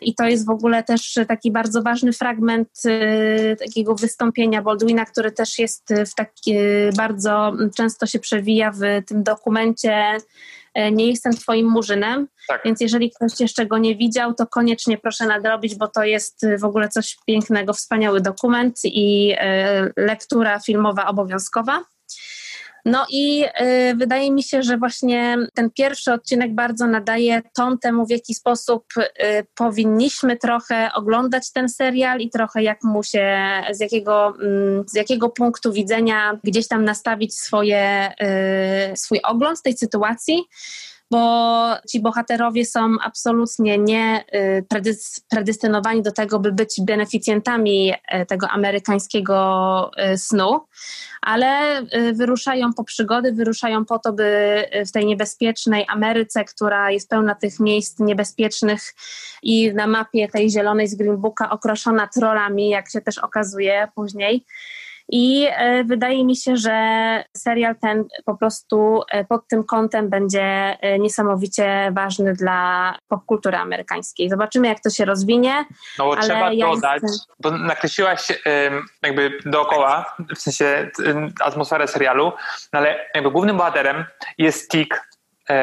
I 0.00 0.14
to 0.14 0.24
jest 0.24 0.46
w 0.46 0.50
ogóle 0.50 0.82
też 0.82 1.18
taki 1.28 1.52
bardzo 1.52 1.82
ważny 1.82 2.12
fragment 2.12 2.68
y, 2.86 3.56
takiego 3.58 3.94
wystąpienia 3.94 4.62
Baldwina, 4.62 5.04
który 5.04 5.32
też 5.32 5.58
jest 5.58 5.94
w 6.06 6.14
taki 6.14 6.54
bardzo 6.96 7.52
często 7.76 8.06
się 8.06 8.18
przewija 8.18 8.72
w 8.72 8.80
tym 9.06 9.22
dokumencie 9.22 10.16
y, 10.78 10.92
Nie 10.92 11.06
jestem 11.06 11.32
twoim 11.32 11.66
murzynem. 11.70 12.28
Tak. 12.48 12.60
Więc 12.64 12.80
jeżeli 12.80 13.10
ktoś 13.10 13.40
jeszcze 13.40 13.66
go 13.66 13.78
nie 13.78 13.96
widział, 13.96 14.34
to 14.34 14.46
koniecznie 14.46 14.98
proszę 14.98 15.26
nadrobić, 15.26 15.74
bo 15.74 15.88
to 15.88 16.04
jest 16.04 16.46
w 16.58 16.64
ogóle 16.64 16.88
coś 16.88 17.16
pięknego, 17.26 17.72
wspaniały 17.72 18.20
dokument 18.20 18.80
i 18.84 19.32
y, 19.32 19.92
lektura 19.96 20.60
filmowa 20.60 21.06
obowiązkowa. 21.06 21.84
No 22.88 23.06
i 23.10 23.44
y, 23.44 23.94
wydaje 23.96 24.30
mi 24.30 24.42
się, 24.42 24.62
że 24.62 24.78
właśnie 24.78 25.36
ten 25.54 25.70
pierwszy 25.70 26.12
odcinek 26.12 26.54
bardzo 26.54 26.86
nadaje 26.86 27.42
ton 27.54 27.78
temu, 27.78 28.06
w 28.06 28.10
jaki 28.10 28.34
sposób 28.34 28.84
y, 28.98 29.02
powinniśmy 29.54 30.36
trochę 30.36 30.90
oglądać 30.94 31.52
ten 31.52 31.68
serial 31.68 32.20
i 32.20 32.30
trochę 32.30 32.62
jak 32.62 32.84
mu 32.84 33.02
się, 33.02 33.38
z 33.70 33.80
jakiego, 33.80 34.34
y, 34.42 34.84
z 34.86 34.94
jakiego 34.94 35.28
punktu 35.28 35.72
widzenia 35.72 36.38
gdzieś 36.44 36.68
tam 36.68 36.84
nastawić 36.84 37.34
swoje, 37.34 38.12
y, 38.92 38.96
swój 38.96 39.20
ogląd 39.22 39.62
tej 39.62 39.76
sytuacji 39.76 40.44
bo 41.10 41.74
ci 41.88 42.00
bohaterowie 42.00 42.64
są 42.64 42.96
absolutnie 43.04 43.78
nie 43.78 44.24
y, 44.34 44.66
predystynowani 45.28 46.02
do 46.02 46.12
tego, 46.12 46.38
by 46.38 46.52
być 46.52 46.80
beneficjentami 46.80 47.92
y, 47.92 48.26
tego 48.26 48.48
amerykańskiego 48.48 49.90
y, 50.12 50.18
snu, 50.18 50.60
ale 51.22 51.82
wyruszają 52.12 52.72
po 52.72 52.84
przygody, 52.84 53.32
wyruszają 53.32 53.84
po 53.84 53.98
to, 53.98 54.12
by 54.12 54.64
w 54.86 54.92
tej 54.92 55.06
niebezpiecznej 55.06 55.84
Ameryce, 55.88 56.44
która 56.44 56.90
jest 56.90 57.10
pełna 57.10 57.34
tych 57.34 57.60
miejsc 57.60 57.98
niebezpiecznych 57.98 58.94
i 59.42 59.74
na 59.74 59.86
mapie 59.86 60.28
tej 60.28 60.50
zielonej 60.50 60.88
z 60.88 60.94
Green 60.94 61.16
Booka 61.16 61.50
okroszona 61.50 62.06
trollami, 62.06 62.68
jak 62.68 62.90
się 62.90 63.00
też 63.00 63.18
okazuje 63.18 63.88
później, 63.94 64.44
i 65.08 65.46
e, 65.50 65.84
wydaje 65.84 66.24
mi 66.24 66.36
się, 66.36 66.56
że 66.56 66.74
serial 67.36 67.76
ten 67.80 68.04
po 68.24 68.36
prostu 68.36 69.02
e, 69.10 69.24
pod 69.24 69.48
tym 69.48 69.64
kątem 69.64 70.10
będzie 70.10 70.42
e, 70.80 70.98
niesamowicie 70.98 71.92
ważny 71.94 72.32
dla 72.32 72.94
popkultury 73.08 73.56
amerykańskiej. 73.56 74.30
Zobaczymy, 74.30 74.68
jak 74.68 74.80
to 74.80 74.90
się 74.90 75.04
rozwinie. 75.04 75.64
No 75.98 76.04
bo 76.04 76.16
trzeba 76.16 76.52
ja 76.52 76.66
dodać, 76.66 77.02
jestem... 77.02 77.34
bo 77.40 77.50
nakreśliłaś 77.50 78.32
jakby 79.02 79.38
dookoła, 79.46 80.16
w 80.36 80.38
sensie 80.38 80.90
atmosferę 81.40 81.88
serialu, 81.88 82.32
no 82.72 82.78
ale 82.78 83.06
jakby 83.14 83.30
głównym 83.30 83.56
bohaterem 83.56 84.04
jest 84.38 84.70
Tick, 84.70 85.08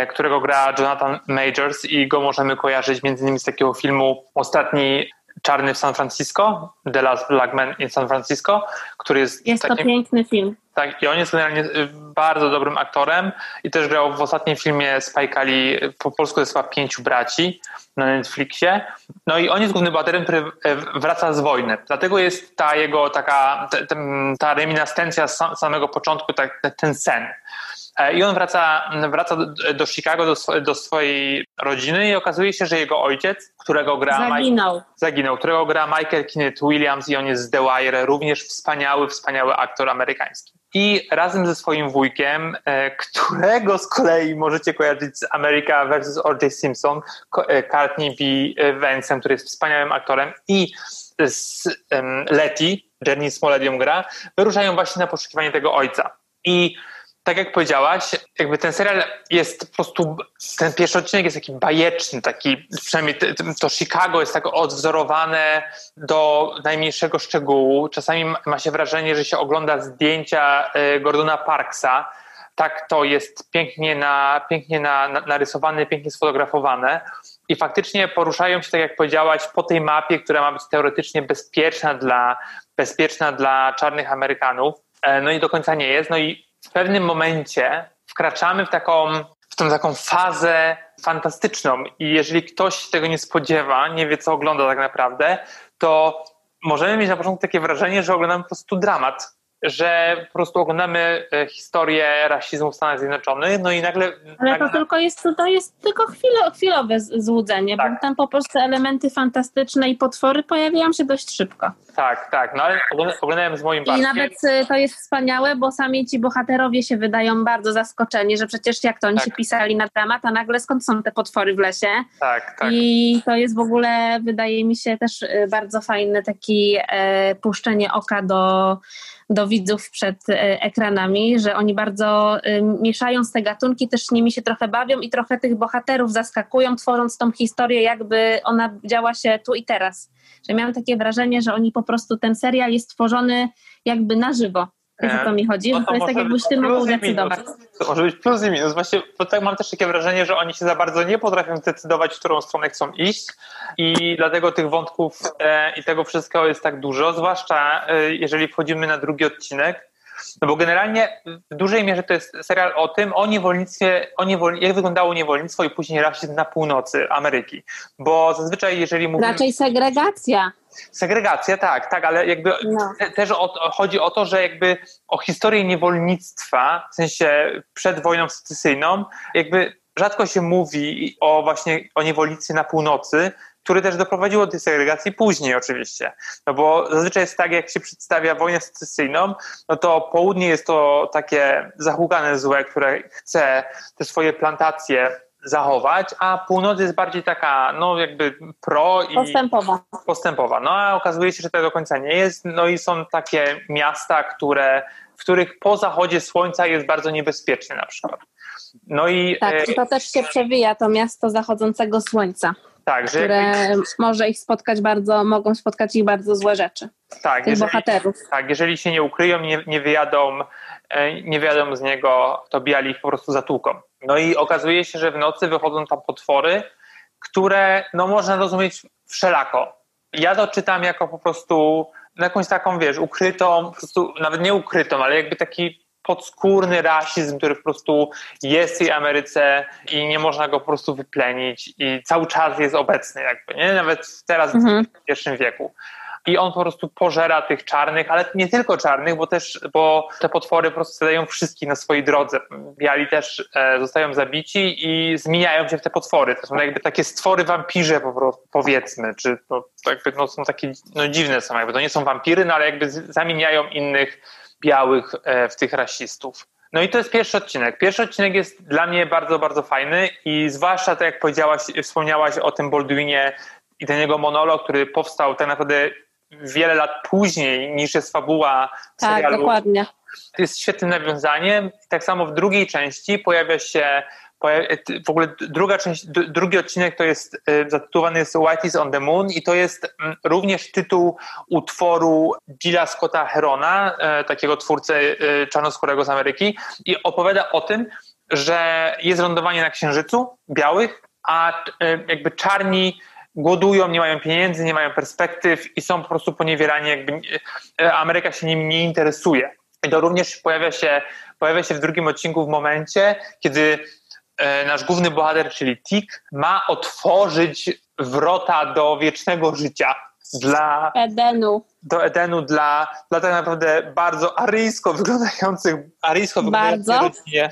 którego 0.09 0.41
gra 0.41 0.73
Jonathan 0.79 1.19
Majors 1.27 1.85
i 1.85 2.07
go 2.07 2.21
możemy 2.21 2.57
kojarzyć 2.57 3.03
między 3.03 3.23
innymi 3.23 3.39
z 3.39 3.43
takiego 3.43 3.73
filmu 3.73 4.23
Ostatni 4.35 5.09
Czarny 5.45 5.73
w 5.73 5.77
San 5.77 5.93
Francisco, 5.93 6.73
The 6.93 7.01
Last 7.01 7.27
Black 7.29 7.53
Man 7.53 7.75
in 7.79 7.89
San 7.89 8.07
Francisco, 8.07 8.65
który 8.97 9.19
jest... 9.19 9.47
Jest 9.47 9.63
takim, 9.63 9.77
to 9.77 9.83
piękny 9.83 10.23
film. 10.23 10.55
Tak, 10.73 11.03
i 11.03 11.07
on 11.07 11.17
jest 11.17 11.31
generalnie 11.31 11.61
y, 11.61 11.89
bardzo 11.93 12.49
dobrym 12.49 12.77
aktorem 12.77 13.31
i 13.63 13.71
też 13.71 13.87
grał 13.87 14.13
w 14.13 14.21
ostatnim 14.21 14.55
filmie 14.55 15.01
Spike 15.01 15.45
Lee, 15.45 15.79
po 15.99 16.11
polsku 16.11 16.39
jest 16.39 16.53
chyba 16.53 16.63
Pięciu 16.63 17.03
Braci 17.03 17.61
na 17.97 18.05
Netflixie. 18.05 18.85
No 19.27 19.37
i 19.37 19.49
on 19.49 19.61
jest 19.61 19.73
głównym 19.73 19.93
bohaterem, 19.93 20.23
który 20.23 20.37
y, 20.37 20.51
wraca 20.95 21.33
z 21.33 21.39
wojny. 21.39 21.77
Dlatego 21.87 22.19
jest 22.19 22.57
ta 22.57 22.75
jego 22.75 23.09
taka, 23.09 23.69
ta, 23.71 23.95
ta 24.39 24.53
reminiscencja 24.53 25.27
z 25.27 25.39
samego 25.55 25.87
początku, 25.87 26.33
tak, 26.33 26.61
ten 26.77 26.95
sen. 26.95 27.27
E, 27.97 28.13
I 28.13 28.23
on 28.23 28.35
wraca, 28.35 28.91
wraca 29.09 29.37
do, 29.73 29.85
Chicago, 29.85 30.25
do, 30.25 30.61
do, 30.61 30.75
swojej 30.75 31.45
rodziny 31.61 32.09
i 32.09 32.15
okazuje 32.15 32.53
się, 32.53 32.65
że 32.65 32.79
jego 32.79 33.03
ojciec, 33.03 33.53
którego 33.57 33.97
gra... 33.97 34.17
Zaginął. 34.17 34.75
Mike, 34.75 34.87
zaginął, 34.95 35.37
którego 35.37 35.65
gra 35.65 35.87
Michael 35.87 36.25
Kinnett 36.25 36.59
Williams 36.61 37.09
i 37.09 37.15
on 37.15 37.25
jest 37.25 37.43
z 37.43 37.49
The 37.49 37.61
Wire, 37.61 38.05
również 38.05 38.43
wspaniały, 38.43 39.07
wspaniały 39.07 39.55
aktor 39.55 39.89
amerykański. 39.89 40.53
I 40.73 41.07
razem 41.11 41.47
ze 41.47 41.55
swoim 41.55 41.89
wujkiem, 41.89 42.57
e, 42.65 42.91
którego 42.91 43.77
z 43.77 43.87
kolei 43.87 44.35
możecie 44.35 44.73
kojarzyć 44.73 45.19
z 45.19 45.25
America 45.31 45.85
vs. 45.85 46.17
O.J. 46.17 46.53
Simpson, 46.53 47.01
e, 47.47 47.63
Courtney 47.63 48.09
B. 48.09 48.25
Vance'em, 48.79 49.19
który 49.19 49.33
jest 49.33 49.47
wspaniałym 49.47 49.91
aktorem 49.91 50.33
i 50.47 50.73
z 51.25 51.67
Letty, 52.29 52.77
Jenny 53.07 53.31
Smollett 53.31 53.63
ją 53.63 53.77
gra, 53.77 54.05
wyruszają 54.37 54.73
właśnie 54.73 54.99
na 54.99 55.07
poszukiwanie 55.07 55.51
tego 55.51 55.73
ojca. 55.73 56.17
I 56.45 56.75
tak 57.25 57.37
jak 57.37 57.51
powiedziałaś, 57.51 58.03
jakby 58.39 58.57
ten 58.57 58.73
serial 58.73 59.03
jest 59.29 59.69
po 59.69 59.75
prostu, 59.75 60.17
ten 60.57 60.73
pierwszy 60.73 60.97
odcinek 60.97 61.25
jest 61.25 61.37
taki 61.37 61.51
bajeczny, 61.51 62.21
taki, 62.21 62.67
przynajmniej 62.85 63.15
to 63.59 63.69
Chicago 63.69 64.19
jest 64.19 64.33
tak 64.33 64.53
odwzorowane 64.53 65.63
do 65.97 66.51
najmniejszego 66.63 67.19
szczegółu. 67.19 67.89
Czasami 67.89 68.25
ma 68.45 68.59
się 68.59 68.71
wrażenie, 68.71 69.15
że 69.15 69.25
się 69.25 69.37
ogląda 69.37 69.81
zdjęcia 69.81 70.71
e, 70.73 70.99
Gordona 70.99 71.37
Parksa. 71.37 72.09
Tak 72.55 72.87
to 72.89 73.03
jest 73.03 73.51
pięknie, 73.51 73.95
na, 73.95 74.45
pięknie 74.49 74.79
na, 74.79 75.07
na, 75.07 75.21
narysowane, 75.21 75.85
pięknie 75.85 76.11
sfotografowane. 76.11 77.01
I 77.49 77.55
faktycznie 77.55 78.07
poruszają 78.07 78.61
się, 78.61 78.71
tak 78.71 78.81
jak 78.81 78.95
powiedziałaś, 78.95 79.41
po 79.55 79.63
tej 79.63 79.81
mapie, 79.81 80.19
która 80.19 80.41
ma 80.41 80.51
być 80.51 80.61
teoretycznie 80.71 81.21
bezpieczna 81.21 81.93
dla, 81.93 82.37
bezpieczna 82.77 83.31
dla 83.31 83.73
czarnych 83.73 84.11
Amerykanów. 84.11 84.75
E, 85.01 85.21
no 85.21 85.31
i 85.31 85.39
do 85.39 85.49
końca 85.49 85.75
nie 85.75 85.87
jest. 85.87 86.09
No 86.09 86.17
i 86.17 86.44
w 86.65 86.71
pewnym 86.71 87.03
momencie 87.03 87.89
wkraczamy 88.07 88.65
w 88.65 88.69
taką, 88.69 89.07
w 89.49 89.55
tą 89.55 89.69
taką 89.69 89.93
fazę 89.93 90.77
fantastyczną 91.01 91.83
i 91.99 92.13
jeżeli 92.13 92.43
ktoś 92.43 92.75
się 92.75 92.91
tego 92.91 93.07
nie 93.07 93.17
spodziewa, 93.17 93.87
nie 93.87 94.07
wie 94.07 94.17
co 94.17 94.33
ogląda 94.33 94.67
tak 94.67 94.77
naprawdę, 94.77 95.37
to 95.77 96.23
możemy 96.63 96.97
mieć 96.97 97.09
na 97.09 97.17
początku 97.17 97.41
takie 97.41 97.59
wrażenie, 97.59 98.03
że 98.03 98.13
oglądamy 98.13 98.43
po 98.43 98.49
prostu 98.49 98.75
dramat 98.75 99.34
że 99.65 100.15
po 100.27 100.33
prostu 100.33 100.59
oglądamy 100.59 101.27
e, 101.31 101.47
historię 101.47 102.27
rasizmu 102.27 102.71
w 102.71 102.75
Stanach 102.75 102.99
Zjednoczonych, 102.99 103.59
no 103.61 103.71
i 103.71 103.81
nagle... 103.81 104.11
Ale 104.37 104.51
nagle... 104.51 104.67
to 104.67 104.73
tylko 104.73 104.97
jest, 104.97 105.23
to 105.37 105.45
jest 105.45 105.81
tylko 105.81 106.05
chwilowe 106.53 106.99
złudzenie, 106.99 107.77
tak. 107.77 107.93
bo 107.93 107.99
tam 108.01 108.15
po 108.15 108.27
prostu 108.27 108.59
elementy 108.59 109.09
fantastyczne 109.09 109.89
i 109.89 109.95
potwory 109.95 110.43
pojawiają 110.43 110.93
się 110.93 111.05
dość 111.05 111.35
szybko. 111.35 111.71
Tak, 111.95 112.31
tak, 112.31 112.55
no 112.55 112.63
ale 112.63 112.79
oglądałem 113.21 113.57
z 113.57 113.63
moim 113.63 113.83
I 113.83 114.01
nawet 114.01 114.33
e, 114.43 114.65
to 114.65 114.73
jest 114.73 114.95
wspaniałe, 114.95 115.55
bo 115.55 115.71
sami 115.71 116.05
ci 116.05 116.19
bohaterowie 116.19 116.83
się 116.83 116.97
wydają 116.97 117.43
bardzo 117.43 117.71
zaskoczeni, 117.73 118.37
że 118.37 118.47
przecież 118.47 118.83
jak 118.83 118.99
to 118.99 119.07
oni 119.07 119.17
tak. 119.17 119.25
się 119.25 119.31
pisali 119.31 119.75
na 119.75 119.87
dramat, 119.95 120.25
a 120.25 120.31
nagle 120.31 120.59
skąd 120.59 120.85
są 120.85 121.03
te 121.03 121.11
potwory 121.11 121.55
w 121.55 121.59
lesie? 121.59 121.87
Tak, 122.19 122.55
tak. 122.59 122.69
I 122.71 123.21
to 123.25 123.35
jest 123.35 123.55
w 123.55 123.59
ogóle, 123.59 124.19
wydaje 124.23 124.65
mi 124.65 124.75
się, 124.75 124.97
też 124.97 125.23
e, 125.23 125.47
bardzo 125.47 125.81
fajne 125.81 126.23
takie 126.23 126.85
e, 126.89 127.35
puszczenie 127.35 127.93
oka 127.93 128.21
do 128.21 128.77
do 129.29 129.47
widzów 129.47 129.89
przed 129.89 130.29
e, 130.29 130.61
ekranami, 130.61 131.39
że 131.39 131.55
oni 131.55 131.73
bardzo 131.73 132.37
mieszają 132.81 133.21
te 133.33 133.41
gatunki, 133.41 133.87
też 133.87 134.11
nimi 134.11 134.31
się 134.31 134.41
trochę 134.41 134.67
bawią 134.67 134.99
i 134.99 135.09
trochę 135.09 135.39
tych 135.39 135.55
bohaterów 135.55 136.11
zaskakują, 136.11 136.75
tworząc 136.75 137.17
tą 137.17 137.31
historię, 137.31 137.81
jakby 137.81 138.39
ona 138.43 138.79
działa 138.83 139.13
się 139.13 139.39
tu 139.45 139.55
i 139.55 139.65
teraz. 139.65 140.11
Że 140.49 140.55
miałam 140.55 140.73
takie 140.73 140.97
wrażenie, 140.97 141.41
że 141.41 141.53
oni 141.53 141.71
po 141.71 141.83
prostu, 141.83 142.17
ten 142.17 142.35
serial 142.35 142.71
jest 142.71 142.89
tworzony 142.89 143.49
jakby 143.85 144.15
na 144.15 144.33
żywo. 144.33 144.67
Wiesz 145.01 145.13
o 145.21 145.25
to 145.25 145.31
mi 145.31 145.47
chodzi? 145.47 145.71
No 145.71 145.79
to, 145.79 145.85
to 145.85 145.93
jest 145.93 146.05
tak 146.05 146.15
jakbyś 146.15 146.43
ty 146.49 146.61
mógł 146.61 146.85
decydować. 146.85 147.39
To 147.79 147.87
może 147.87 148.03
być 148.03 148.15
plus 148.15 148.43
i 148.43 148.51
minus. 148.51 148.73
Właśnie 148.73 149.01
bo 149.19 149.25
tak 149.25 149.41
mam 149.41 149.55
też 149.55 149.69
takie 149.69 149.87
wrażenie, 149.87 150.25
że 150.25 150.37
oni 150.37 150.53
się 150.53 150.65
za 150.65 150.75
bardzo 150.75 151.03
nie 151.03 151.17
potrafią 151.17 151.57
zdecydować, 151.57 152.15
w 152.15 152.19
którą 152.19 152.41
stronę 152.41 152.69
chcą 152.69 152.91
iść 152.91 153.27
i 153.77 154.15
dlatego 154.17 154.51
tych 154.51 154.69
wątków 154.69 155.19
e, 155.39 155.79
i 155.79 155.83
tego 155.83 156.03
wszystkiego 156.03 156.47
jest 156.47 156.63
tak 156.63 156.79
dużo, 156.79 157.13
zwłaszcza 157.13 157.87
e, 157.87 158.15
jeżeli 158.15 158.47
wchodzimy 158.47 158.87
na 158.87 158.97
drugi 158.97 159.25
odcinek, 159.25 159.89
no 160.41 160.47
bo 160.47 160.55
generalnie 160.55 161.21
w 161.51 161.55
dużej 161.55 161.83
mierze 161.83 162.03
to 162.03 162.13
jest 162.13 162.37
serial 162.41 162.73
o 162.75 162.87
tym, 162.87 163.13
o 163.13 163.25
niewolnictwie, 163.25 164.07
o 164.17 164.25
niewol... 164.25 164.59
jak 164.59 164.73
wyglądało 164.73 165.13
niewolnictwo 165.13 165.63
i 165.63 165.69
później 165.69 166.01
rasizm 166.01 166.35
na 166.35 166.45
północy 166.45 167.07
Ameryki. 167.09 167.63
Bo 167.99 168.33
zazwyczaj 168.33 168.79
jeżeli 168.79 169.07
mówimy... 169.07 169.31
Raczej 169.31 169.53
segregacja. 169.53 170.51
Segregacja, 170.91 171.57
tak, 171.57 171.91
tak, 171.91 172.05
ale 172.05 172.27
jakby 172.27 172.53
no. 172.63 172.93
też 173.15 173.31
o, 173.31 173.71
chodzi 173.71 173.99
o 173.99 174.11
to, 174.11 174.25
że 174.25 174.41
jakby 174.41 174.77
o 175.07 175.17
historię 175.17 175.63
niewolnictwa, 175.63 176.87
w 176.91 176.95
sensie 176.95 177.61
przed 177.73 178.03
wojną 178.03 178.29
secesyjną, 178.29 179.05
jakby 179.33 179.73
rzadko 179.99 180.25
się 180.25 180.41
mówi 180.41 181.17
o 181.21 181.43
właśnie 181.43 181.89
o 181.95 182.03
niewolnictwie 182.03 182.53
na 182.53 182.63
północy, 182.63 183.31
który 183.65 183.81
też 183.81 183.97
doprowadziło 183.97 184.45
do 184.45 184.51
tej 184.51 184.59
segregacji 184.59 185.11
później 185.11 185.55
oczywiście. 185.55 186.13
No 186.47 186.53
bo 186.53 186.87
zazwyczaj 186.91 187.23
jest 187.23 187.37
tak, 187.37 187.51
jak 187.51 187.69
się 187.69 187.79
przedstawia 187.79 188.35
wojnę 188.35 188.61
secesyjną, 188.61 189.33
no 189.69 189.75
to 189.77 190.01
południe 190.01 190.47
jest 190.47 190.67
to 190.67 191.09
takie 191.13 191.71
zahukane 191.77 192.39
złe, 192.39 192.63
które 192.65 193.09
chce 193.09 193.63
te 193.95 194.05
swoje 194.05 194.33
plantacje 194.33 195.19
zachować, 195.43 196.07
a 196.19 196.45
północ 196.47 196.79
jest 196.79 196.95
bardziej 196.95 197.23
taka, 197.23 197.73
no 197.79 197.99
jakby 197.99 198.35
pro 198.61 199.03
i 199.03 199.15
Postępowa. 199.15 199.79
postępowa. 200.05 200.59
No 200.59 200.71
a 200.71 200.95
okazuje 200.95 201.31
się, 201.31 201.43
że 201.43 201.49
to 201.49 201.61
do 201.61 201.71
końca 201.71 201.97
nie 201.97 202.15
jest. 202.15 202.45
No 202.45 202.67
i 202.67 202.77
są 202.77 203.05
takie 203.05 203.61
miasta, 203.69 204.23
które, 204.23 204.83
w 205.17 205.19
których 205.19 205.59
po 205.59 205.77
zachodzie 205.77 206.21
słońca 206.21 206.67
jest 206.67 206.85
bardzo 206.85 207.09
niebezpieczne 207.09 207.75
na 207.75 207.85
przykład. 207.85 208.19
No 208.87 209.07
i 209.07 209.37
Tak, 209.39 209.69
e, 209.69 209.73
to 209.73 209.85
też 209.85 210.11
się 210.11 210.23
przewija, 210.23 210.75
to 210.75 210.89
miasto 210.89 211.29
zachodzącego 211.29 212.01
słońca, 212.01 212.53
tak, 212.85 213.05
które 213.05 213.53
może 213.99 214.29
ich 214.29 214.39
spotkać 214.39 214.81
bardzo, 214.81 215.23
mogą 215.23 215.55
spotkać 215.55 215.95
ich 215.95 216.03
bardzo 216.03 216.35
złe 216.35 216.55
rzeczy, 216.55 216.89
tak, 217.21 217.43
tych 217.43 217.51
jeżeli, 217.51 217.71
bohaterów. 217.71 218.15
tak, 218.29 218.49
jeżeli 218.49 218.77
się 218.77 218.91
nie 218.91 219.03
ukryją, 219.03 219.39
nie, 219.39 219.63
nie 219.67 219.81
wyjadą, 219.81 220.39
e, 220.89 221.21
nie 221.21 221.39
wyjadą 221.39 221.75
z 221.75 221.81
niego, 221.81 222.43
to 222.49 222.61
biali 222.61 222.91
ich 222.91 223.01
po 223.01 223.07
prostu 223.07 223.31
zatłuką. 223.31 223.79
No 224.01 224.17
i 224.17 224.35
okazuje 224.35 224.85
się, 224.85 224.99
że 224.99 225.11
w 225.11 225.17
nocy 225.17 225.47
wychodzą 225.47 225.85
tam 225.85 226.01
potwory, 226.07 226.63
które 227.19 227.85
no 227.93 228.07
można 228.07 228.35
rozumieć 228.35 228.85
wszelako. 229.07 229.81
Ja 230.13 230.35
to 230.35 230.47
czytam 230.47 230.83
jako 230.83 231.07
po 231.07 231.19
prostu 231.19 231.87
jakąś 232.19 232.47
taką, 232.47 232.79
wiesz, 232.79 232.97
ukrytą, 232.97 233.65
po 233.65 233.71
prostu 233.71 234.13
nawet 234.19 234.41
nie 234.41 234.53
ukrytą, 234.53 235.03
ale 235.03 235.15
jakby 235.15 235.35
taki 235.35 235.84
podskórny 236.05 236.81
rasizm, 236.81 237.37
który 237.37 237.55
po 237.55 237.63
prostu 237.63 238.09
jest 238.43 238.75
w 238.75 238.77
tej 238.77 238.91
Ameryce 238.91 239.65
i 239.91 240.07
nie 240.07 240.19
można 240.19 240.47
go 240.47 240.59
po 240.59 240.65
prostu 240.65 240.95
wyplenić 240.95 241.73
i 241.77 242.03
cały 242.03 242.27
czas 242.27 242.59
jest 242.59 242.75
obecny 242.75 243.21
jakby, 243.21 243.55
nie? 243.55 243.73
Nawet 243.73 244.23
teraz 244.27 244.55
Mhm. 244.55 244.85
w 244.85 244.89
XXI 245.09 245.29
wieku. 245.39 245.73
I 246.27 246.37
on 246.37 246.53
po 246.53 246.61
prostu 246.61 246.87
pożera 246.89 247.41
tych 247.41 247.63
czarnych, 247.63 248.11
ale 248.11 248.25
nie 248.35 248.47
tylko 248.47 248.77
czarnych, 248.77 249.15
bo 249.15 249.27
też, 249.27 249.59
bo 249.73 250.09
te 250.19 250.29
potwory 250.29 250.69
po 250.69 250.75
prostu 250.75 250.93
zadają 250.93 251.25
wszystkich 251.25 251.69
na 251.69 251.75
swojej 251.75 252.03
drodze. 252.03 252.39
Biali 252.77 253.07
też 253.07 253.49
e, 253.55 253.79
zostają 253.79 254.13
zabici 254.13 254.75
i 254.89 255.17
zmieniają 255.17 255.67
się 255.67 255.77
w 255.77 255.81
te 255.81 255.89
potwory. 255.89 256.35
To 256.35 256.47
są 256.47 256.55
jakby 256.55 256.79
takie 256.79 257.03
stwory 257.03 257.43
wampirze 257.43 258.01
po 258.01 258.13
prostu, 258.13 258.43
powiedzmy, 258.51 259.15
czy 259.15 259.37
to, 259.49 259.69
to 259.83 259.89
jakby 259.91 260.11
no, 260.11 260.27
są 260.27 260.43
takie 260.43 260.71
no, 260.95 261.07
dziwne 261.07 261.41
są 261.41 261.57
jakby. 261.57 261.73
To 261.73 261.79
nie 261.79 261.89
są 261.89 262.03
wampiry, 262.03 262.45
no 262.45 262.53
ale 262.53 262.65
jakby 262.65 262.89
zamieniają 262.89 263.67
innych 263.67 264.21
białych 264.65 265.15
e, 265.23 265.49
w 265.49 265.55
tych 265.55 265.73
rasistów. 265.73 266.47
No 266.73 266.81
i 266.81 266.89
to 266.89 266.97
jest 266.97 267.11
pierwszy 267.11 267.37
odcinek. 267.37 267.77
Pierwszy 267.77 268.03
odcinek 268.03 268.33
jest 268.33 268.67
dla 268.67 268.87
mnie 268.87 269.05
bardzo, 269.05 269.39
bardzo 269.39 269.61
fajny 269.61 270.09
i 270.25 270.49
zwłaszcza 270.49 270.95
tak 270.95 271.05
jak 271.05 271.19
powiedziałaś, 271.19 271.61
wspomniałaś 271.83 272.37
o 272.37 272.51
tym 272.51 272.69
Baldwinie 272.69 273.35
i 273.79 273.85
ten 273.85 273.99
jego 273.99 274.17
monolog, 274.17 274.63
który 274.63 274.85
powstał 274.85 275.35
tak 275.35 275.47
naprawdę 275.47 275.89
wiele 276.31 276.75
lat 276.75 276.91
później 277.09 277.75
niż 277.75 277.95
jest 277.95 278.11
fabuła 278.11 278.69
Tak, 278.97 279.11
serialu. 279.11 279.37
dokładnie. 279.37 279.85
To 280.35 280.41
jest 280.41 280.59
świetnym 280.59 280.89
nawiązaniem. 280.89 281.71
Tak 281.89 282.03
samo 282.03 282.25
w 282.25 282.33
drugiej 282.33 282.67
części 282.67 283.19
pojawia 283.19 283.59
się 283.59 284.03
w 285.05 285.09
ogóle 285.09 285.27
druga 285.39 285.77
część, 285.77 286.05
drugi 286.05 286.57
odcinek 286.57 286.97
to 286.97 287.03
jest 287.03 287.37
e, 287.47 287.69
zatytułowany 287.69 288.19
jest 288.19 288.35
White 288.35 288.67
is 288.67 288.75
on 288.75 288.91
the 288.91 288.99
Moon 288.99 289.29
i 289.29 289.43
to 289.43 289.53
jest 289.53 289.95
mm, 289.99 290.15
również 290.23 290.71
tytuł 290.71 291.17
utworu 291.49 292.33
Gilla 292.61 292.85
Scotta 292.85 293.25
Herona, 293.25 293.95
e, 293.99 294.23
takiego 294.23 294.57
twórcy 294.57 295.17
e, 295.19 295.47
czarnoskórego 295.47 296.05
z 296.05 296.09
Ameryki 296.09 296.57
i 296.85 297.03
opowiada 297.03 297.51
o 297.51 297.61
tym, 297.61 297.85
że 298.31 298.97
jest 299.03 299.21
lądowanie 299.21 299.61
na 299.61 299.69
Księżycu 299.69 300.37
białych, 300.49 301.01
a 301.27 301.65
e, 301.65 302.05
jakby 302.07 302.31
czarni 302.31 302.99
głodują, 303.35 303.87
nie 303.87 303.99
mają 303.99 304.19
pieniędzy, 304.19 304.63
nie 304.63 304.73
mają 304.73 304.91
perspektyw 304.91 305.77
i 305.77 305.81
są 305.81 306.01
po 306.01 306.09
prostu 306.09 306.33
poniewierani, 306.33 306.89
jakby 306.89 307.21
e, 307.81 307.93
Ameryka 307.93 308.31
się 308.31 308.47
nimi 308.47 308.65
nie 308.65 308.83
interesuje. 308.83 309.51
I 309.87 309.89
to 309.89 310.01
również 310.01 310.37
pojawia 310.37 310.71
się, 310.71 311.01
pojawia 311.39 311.63
się 311.63 311.75
w 311.75 311.79
drugim 311.79 312.07
odcinku 312.07 312.45
w 312.45 312.49
momencie, 312.49 313.15
kiedy 313.39 313.61
e, 313.61 313.77
nasz 314.67 314.83
główny 314.83 315.11
bohater, 315.11 315.49
czyli 315.49 315.81
Tik, 315.81 316.23
ma 316.31 316.61
otworzyć 316.67 317.71
wrota 317.99 318.73
do 318.73 318.97
wiecznego 318.97 319.55
życia 319.55 319.95
dla, 320.33 320.91
Edenu. 320.95 321.65
do 321.83 322.05
Edenu 322.05 322.41
dla, 322.41 322.87
dla 323.11 323.21
tak 323.21 323.31
naprawdę 323.31 323.91
bardzo 323.95 324.39
aryjsko 324.39 324.93
wyglądających, 324.93 325.75
aryjsko 326.01 326.41
wyglądających 326.43 326.87
Bardzo? 326.87 327.07
rodzinie. 327.07 327.49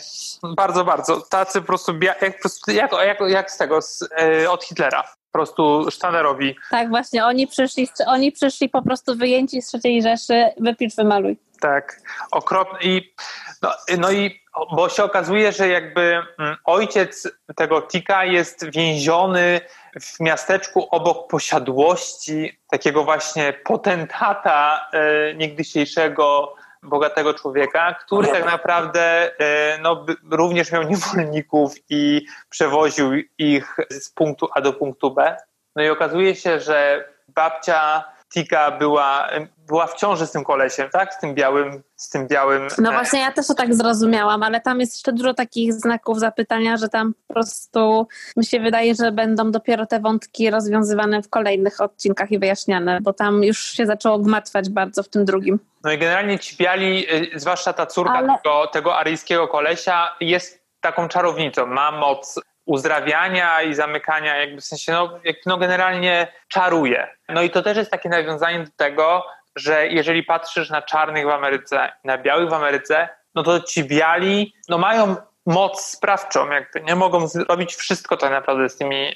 Bardzo, 0.56 0.86
bardzo. 0.86 1.22
Tacy 1.22 1.62
po 1.62 1.68
prostu, 1.68 1.94
jak, 2.02 2.22
jak, 2.68 2.92
jak, 2.92 3.20
jak 3.28 3.52
z 3.52 3.58
tego, 3.58 3.82
z, 3.82 4.10
e, 4.18 4.52
od 4.52 4.63
Hitlera. 4.63 5.04
Po 5.34 5.38
prostu 5.38 5.92
sztandarowi. 5.92 6.56
Tak, 6.72 6.90
właśnie, 6.90 7.25
oni 7.25 7.48
przyszli, 7.48 7.88
oni 8.08 8.32
przyszli 8.32 8.70
po 8.70 8.82
prostu 8.82 9.16
wyjęci 9.16 9.62
z 9.62 9.68
trzeciej 9.68 10.02
Rzeszy, 10.02 10.50
wypisz, 10.60 10.96
wymaluj. 10.96 11.38
Tak, 11.62 12.01
okropny. 12.31 12.79
I, 12.81 13.14
no, 13.62 13.72
no 13.98 14.12
i 14.12 14.42
bo 14.72 14.90
się 14.90 15.03
okazuje, 15.03 15.51
że 15.51 15.68
jakby 15.68 16.22
mm, 16.40 16.57
ojciec 16.66 17.27
tego 17.55 17.81
Tika 17.81 18.25
jest 18.25 18.72
więziony 18.72 19.62
w 20.01 20.20
miasteczku 20.20 20.88
obok 20.92 21.27
posiadłości 21.27 22.60
takiego 22.70 23.03
właśnie 23.03 23.53
potentata 23.53 24.90
e, 24.94 25.34
niegdysiejszego 25.34 26.55
bogatego 26.83 27.33
człowieka, 27.33 27.93
który 27.93 28.27
tak 28.27 28.46
naprawdę 28.46 29.31
e, 29.39 29.77
no, 29.81 30.05
również 30.31 30.72
miał 30.72 30.83
niewolników 30.91 31.74
i 31.89 32.25
przewoził 32.50 33.11
ich 33.37 33.77
z 33.89 34.09
punktu 34.09 34.48
A 34.53 34.61
do 34.61 34.74
punktu 34.74 35.13
B. 35.13 35.37
No 35.75 35.83
i 35.83 35.89
okazuje 35.89 36.35
się, 36.35 36.59
że 36.59 37.05
babcia 37.27 38.03
Tika 38.33 38.72
była, 38.72 39.29
była 39.74 39.88
w 39.88 39.96
ciąży 39.96 40.27
z 40.27 40.31
tym 40.31 40.44
kolesiem, 40.44 40.90
tak? 40.90 41.14
Z 41.14 41.20
tym 41.20 41.33
białym, 41.36 41.83
z 41.96 42.09
tym 42.09 42.27
białym. 42.27 42.68
No 42.77 42.90
e, 42.90 42.94
właśnie, 42.94 43.20
ja 43.20 43.31
też 43.31 43.48
to 43.48 43.53
tak 43.53 43.75
zrozumiałam, 43.75 44.44
ale 44.44 44.62
tam 44.62 44.79
jest 44.79 44.94
jeszcze 44.94 45.14
dużo 45.14 45.33
takich 45.33 45.74
znaków 45.74 46.20
zapytania, 46.20 46.77
że 46.77 46.90
tam 46.90 47.14
po 47.27 47.33
prostu 47.33 48.07
mi 48.38 48.46
się 48.46 48.59
wydaje, 48.59 48.96
że 48.96 49.12
będą 49.12 49.51
dopiero 49.51 49.86
te 49.86 50.00
wątki 50.00 50.50
rozwiązywane 50.50 51.22
w 51.22 51.29
kolejnych 51.29 51.81
odcinkach 51.81 52.31
i 52.31 52.40
wyjaśniane, 52.40 53.00
bo 53.01 53.14
tam 53.14 53.44
już 53.44 53.59
się 53.59 53.86
zaczęło 53.86 54.20
gmatwać 54.20 54.70
bardzo 54.70 55.03
w 55.03 55.09
tym 55.09 55.25
drugim. 55.25 55.59
No 55.83 55.92
i 55.92 55.98
generalnie 55.98 56.40
ci 56.40 56.57
biali, 56.57 57.14
y, 57.36 57.40
zwłaszcza 57.40 57.74
ta 57.74 57.86
córka 57.86 58.14
Ale- 58.14 58.38
tego, 58.44 58.68
tego 58.68 58.98
aryjskiego 58.98 59.48
kolesia, 59.48 60.16
jest 60.22 60.64
taką 60.81 61.07
czarownicą. 61.07 61.66
Ma 61.66 61.92
moc 61.92 62.40
uzdrawiania 62.66 63.62
i 63.62 63.74
zamykania, 63.74 64.38
jakby 64.38 64.62
w 64.62 64.66
sensie, 64.66 64.92
no, 64.92 65.20
jak, 65.24 65.36
no 65.46 65.57
generalnie 65.57 66.27
czaruje. 66.48 67.07
No 67.29 67.42
i 67.42 67.50
to 67.50 67.62
też 67.62 67.77
jest 67.77 67.92
takie 67.92 68.09
nawiązanie 68.09 68.59
do 68.59 68.72
tego, 68.77 69.24
że 69.55 69.87
jeżeli 69.87 70.24
patrzysz 70.24 70.70
na 70.70 70.81
czarnych 70.81 71.25
w 71.25 71.29
Ameryce, 71.29 71.92
na 72.03 72.18
białych 72.18 72.50
w 72.50 72.53
Ameryce, 72.53 73.09
no 73.35 73.44
to 73.44 73.59
ci 73.59 73.83
biali, 73.83 74.53
no 74.70 74.77
mają 74.77 75.16
moc 75.46 75.85
sprawczą, 75.85 76.50
jakby 76.50 76.81
nie 76.81 76.96
mogą 76.96 77.27
zrobić 77.27 77.75
wszystko 77.75 78.18
tak 78.18 78.31
naprawdę 78.31 78.70
z 78.70 78.77
tymi, 78.77 79.16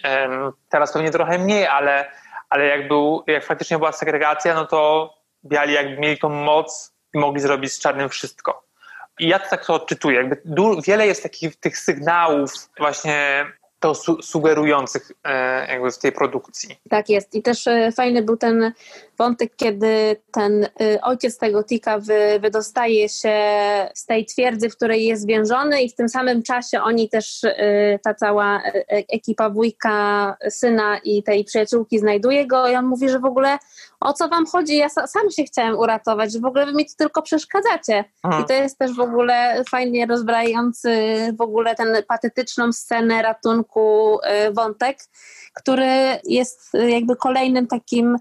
teraz 0.69 0.93
pewnie 0.93 1.11
trochę 1.11 1.37
mniej, 1.37 1.67
ale, 1.67 2.11
ale 2.49 2.65
jak, 2.65 2.87
był, 2.87 3.23
jak 3.27 3.45
faktycznie 3.45 3.77
była 3.77 3.91
segregacja, 3.91 4.53
no 4.53 4.65
to 4.65 5.13
biali 5.45 5.73
jakby 5.73 5.97
mieli 5.97 6.17
tą 6.17 6.29
moc 6.29 6.93
i 7.13 7.17
mogli 7.17 7.41
zrobić 7.41 7.73
z 7.73 7.79
czarnym 7.79 8.09
wszystko. 8.09 8.63
I 9.19 9.27
ja 9.27 9.39
to 9.39 9.49
tak 9.49 9.65
to 9.65 9.73
odczytuję. 9.73 10.17
Jakby 10.17 10.41
wiele 10.87 11.07
jest 11.07 11.23
takich 11.23 11.55
tych 11.55 11.77
sygnałów 11.77 12.51
właśnie 12.77 13.45
to 13.79 13.95
su- 13.95 14.21
sugerujących 14.21 15.11
e, 15.23 15.67
jakby 15.67 15.91
w 15.91 15.97
tej 15.97 16.11
produkcji. 16.11 16.75
Tak 16.89 17.09
jest. 17.09 17.35
I 17.35 17.41
też 17.41 17.67
e, 17.67 17.91
fajny 17.91 18.21
był 18.21 18.37
ten 18.37 18.73
wątek, 19.17 19.55
kiedy 19.55 20.15
ten 20.31 20.63
e, 20.63 21.01
ojciec 21.01 21.37
tego 21.37 21.63
Tika 21.63 21.99
wy, 21.99 22.39
wydostaje 22.39 23.09
się 23.09 23.35
z 23.93 24.05
tej 24.05 24.25
twierdzy, 24.25 24.69
w 24.69 24.75
której 24.75 25.05
jest 25.05 25.27
więziony 25.27 25.81
i 25.81 25.89
w 25.89 25.95
tym 25.95 26.09
samym 26.09 26.43
czasie 26.43 26.81
oni 26.81 27.09
też, 27.09 27.43
e, 27.43 27.99
ta 27.99 28.13
cała 28.13 28.61
e, 28.63 28.83
ekipa 28.87 29.49
wujka, 29.49 30.37
syna 30.49 30.97
i 31.03 31.23
tej 31.23 31.43
przyjaciółki 31.43 31.99
znajduje 31.99 32.47
go 32.47 32.67
i 32.67 32.75
on 32.75 32.85
mówi, 32.85 33.09
że 33.09 33.19
w 33.19 33.25
ogóle 33.25 33.57
o 33.99 34.13
co 34.13 34.29
wam 34.29 34.45
chodzi? 34.45 34.77
Ja 34.77 34.89
sa, 34.89 35.07
sam 35.07 35.31
się 35.31 35.43
chciałem 35.43 35.77
uratować, 35.77 36.33
że 36.33 36.39
w 36.39 36.45
ogóle 36.45 36.65
wy 36.65 36.73
mi 36.73 36.85
tu 36.85 36.91
tylko 36.97 37.21
przeszkadzacie. 37.21 38.05
Mhm. 38.23 38.43
I 38.43 38.47
to 38.47 38.53
jest 38.53 38.77
też 38.77 38.95
w 38.95 38.99
ogóle 38.99 39.63
fajnie 39.69 40.05
rozbrajający 40.05 40.89
w 41.37 41.41
ogóle 41.41 41.75
ten 41.75 42.03
patetyczną 42.07 42.73
scenę 42.73 43.21
ratunku 43.21 44.17
y, 44.47 44.51
wątek, 44.53 44.97
który 45.53 46.19
jest 46.23 46.75
y, 46.75 46.89
jakby 46.89 47.15
kolejnym 47.15 47.67
takim 47.67 48.17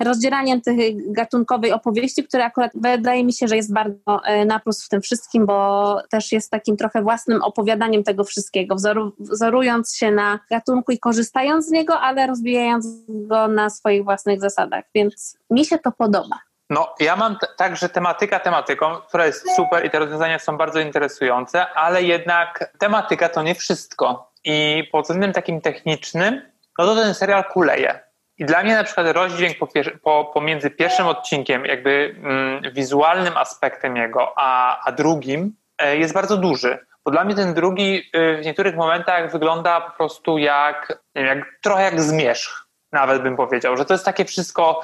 rozdzieraniem 0.00 0.60
tej 0.60 0.96
gatunkowej 1.12 1.72
opowieści, 1.72 2.24
które 2.24 2.44
akurat 2.44 2.72
wydaje 2.74 3.24
mi 3.24 3.32
się, 3.32 3.48
że 3.48 3.56
jest 3.56 3.72
bardzo 3.72 4.20
y, 4.42 4.44
na 4.44 4.60
plus 4.60 4.84
w 4.84 4.88
tym 4.88 5.00
wszystkim, 5.00 5.46
bo 5.46 5.98
też 6.10 6.32
jest 6.32 6.50
takim 6.50 6.76
trochę 6.76 7.02
własnym 7.02 7.42
opowiadaniem 7.42 8.04
tego 8.04 8.24
wszystkiego, 8.24 8.74
wzoru, 8.74 9.12
wzorując 9.18 9.96
się 9.96 10.10
na 10.10 10.38
gatunku 10.50 10.92
i 10.92 10.98
korzystając 10.98 11.66
z 11.66 11.70
niego, 11.70 12.00
ale 12.00 12.26
rozwijając 12.26 12.86
go 13.08 13.48
na 13.48 13.70
swoich 13.70 14.04
własnych 14.04 14.40
zasadach, 14.40 14.84
więc 14.94 15.36
mi 15.50 15.64
się 15.64 15.78
to 15.78 15.92
podoba. 15.92 16.38
No, 16.70 16.94
ja 17.00 17.16
mam 17.16 17.38
t- 17.38 17.46
tak, 17.56 17.76
że 17.76 17.88
tematyka 17.88 18.40
tematyką, 18.40 18.96
która 19.08 19.26
jest 19.26 19.56
super 19.56 19.86
i 19.86 19.90
te 19.90 19.98
rozwiązania 19.98 20.38
są 20.38 20.56
bardzo 20.56 20.80
interesujące, 20.80 21.66
ale 21.74 22.02
jednak 22.02 22.72
tematyka 22.78 23.28
to 23.28 23.42
nie 23.42 23.54
wszystko. 23.54 24.32
I 24.44 24.84
pod 24.92 25.02
względem 25.02 25.32
takim 25.32 25.60
technicznym, 25.60 26.42
no 26.78 26.86
to 26.86 26.94
ten 26.94 27.14
serial 27.14 27.44
kuleje. 27.44 28.09
I 28.40 28.44
dla 28.44 28.62
mnie 28.62 28.74
na 28.74 28.84
przykład 28.84 29.06
rozdźwięk 29.06 29.58
po, 29.58 29.68
po, 30.02 30.30
pomiędzy 30.34 30.70
pierwszym 30.70 31.06
odcinkiem, 31.06 31.64
jakby 31.64 32.14
mm, 32.22 32.62
wizualnym 32.72 33.36
aspektem 33.36 33.96
jego, 33.96 34.32
a, 34.36 34.80
a 34.84 34.92
drugim 34.92 35.56
e, 35.78 35.96
jest 35.96 36.14
bardzo 36.14 36.36
duży. 36.36 36.78
Bo 37.04 37.10
dla 37.10 37.24
mnie 37.24 37.34
ten 37.34 37.54
drugi 37.54 38.10
y, 38.16 38.42
w 38.42 38.44
niektórych 38.44 38.76
momentach 38.76 39.32
wygląda 39.32 39.80
po 39.80 39.96
prostu 39.96 40.38
jak, 40.38 41.02
wiem, 41.14 41.26
jak 41.26 41.38
trochę 41.62 41.82
jak 41.82 42.02
zmierzch 42.02 42.70
nawet 42.92 43.22
bym 43.22 43.36
powiedział, 43.36 43.76
że 43.76 43.84
to 43.84 43.94
jest 43.94 44.04
takie 44.04 44.24
wszystko, 44.24 44.80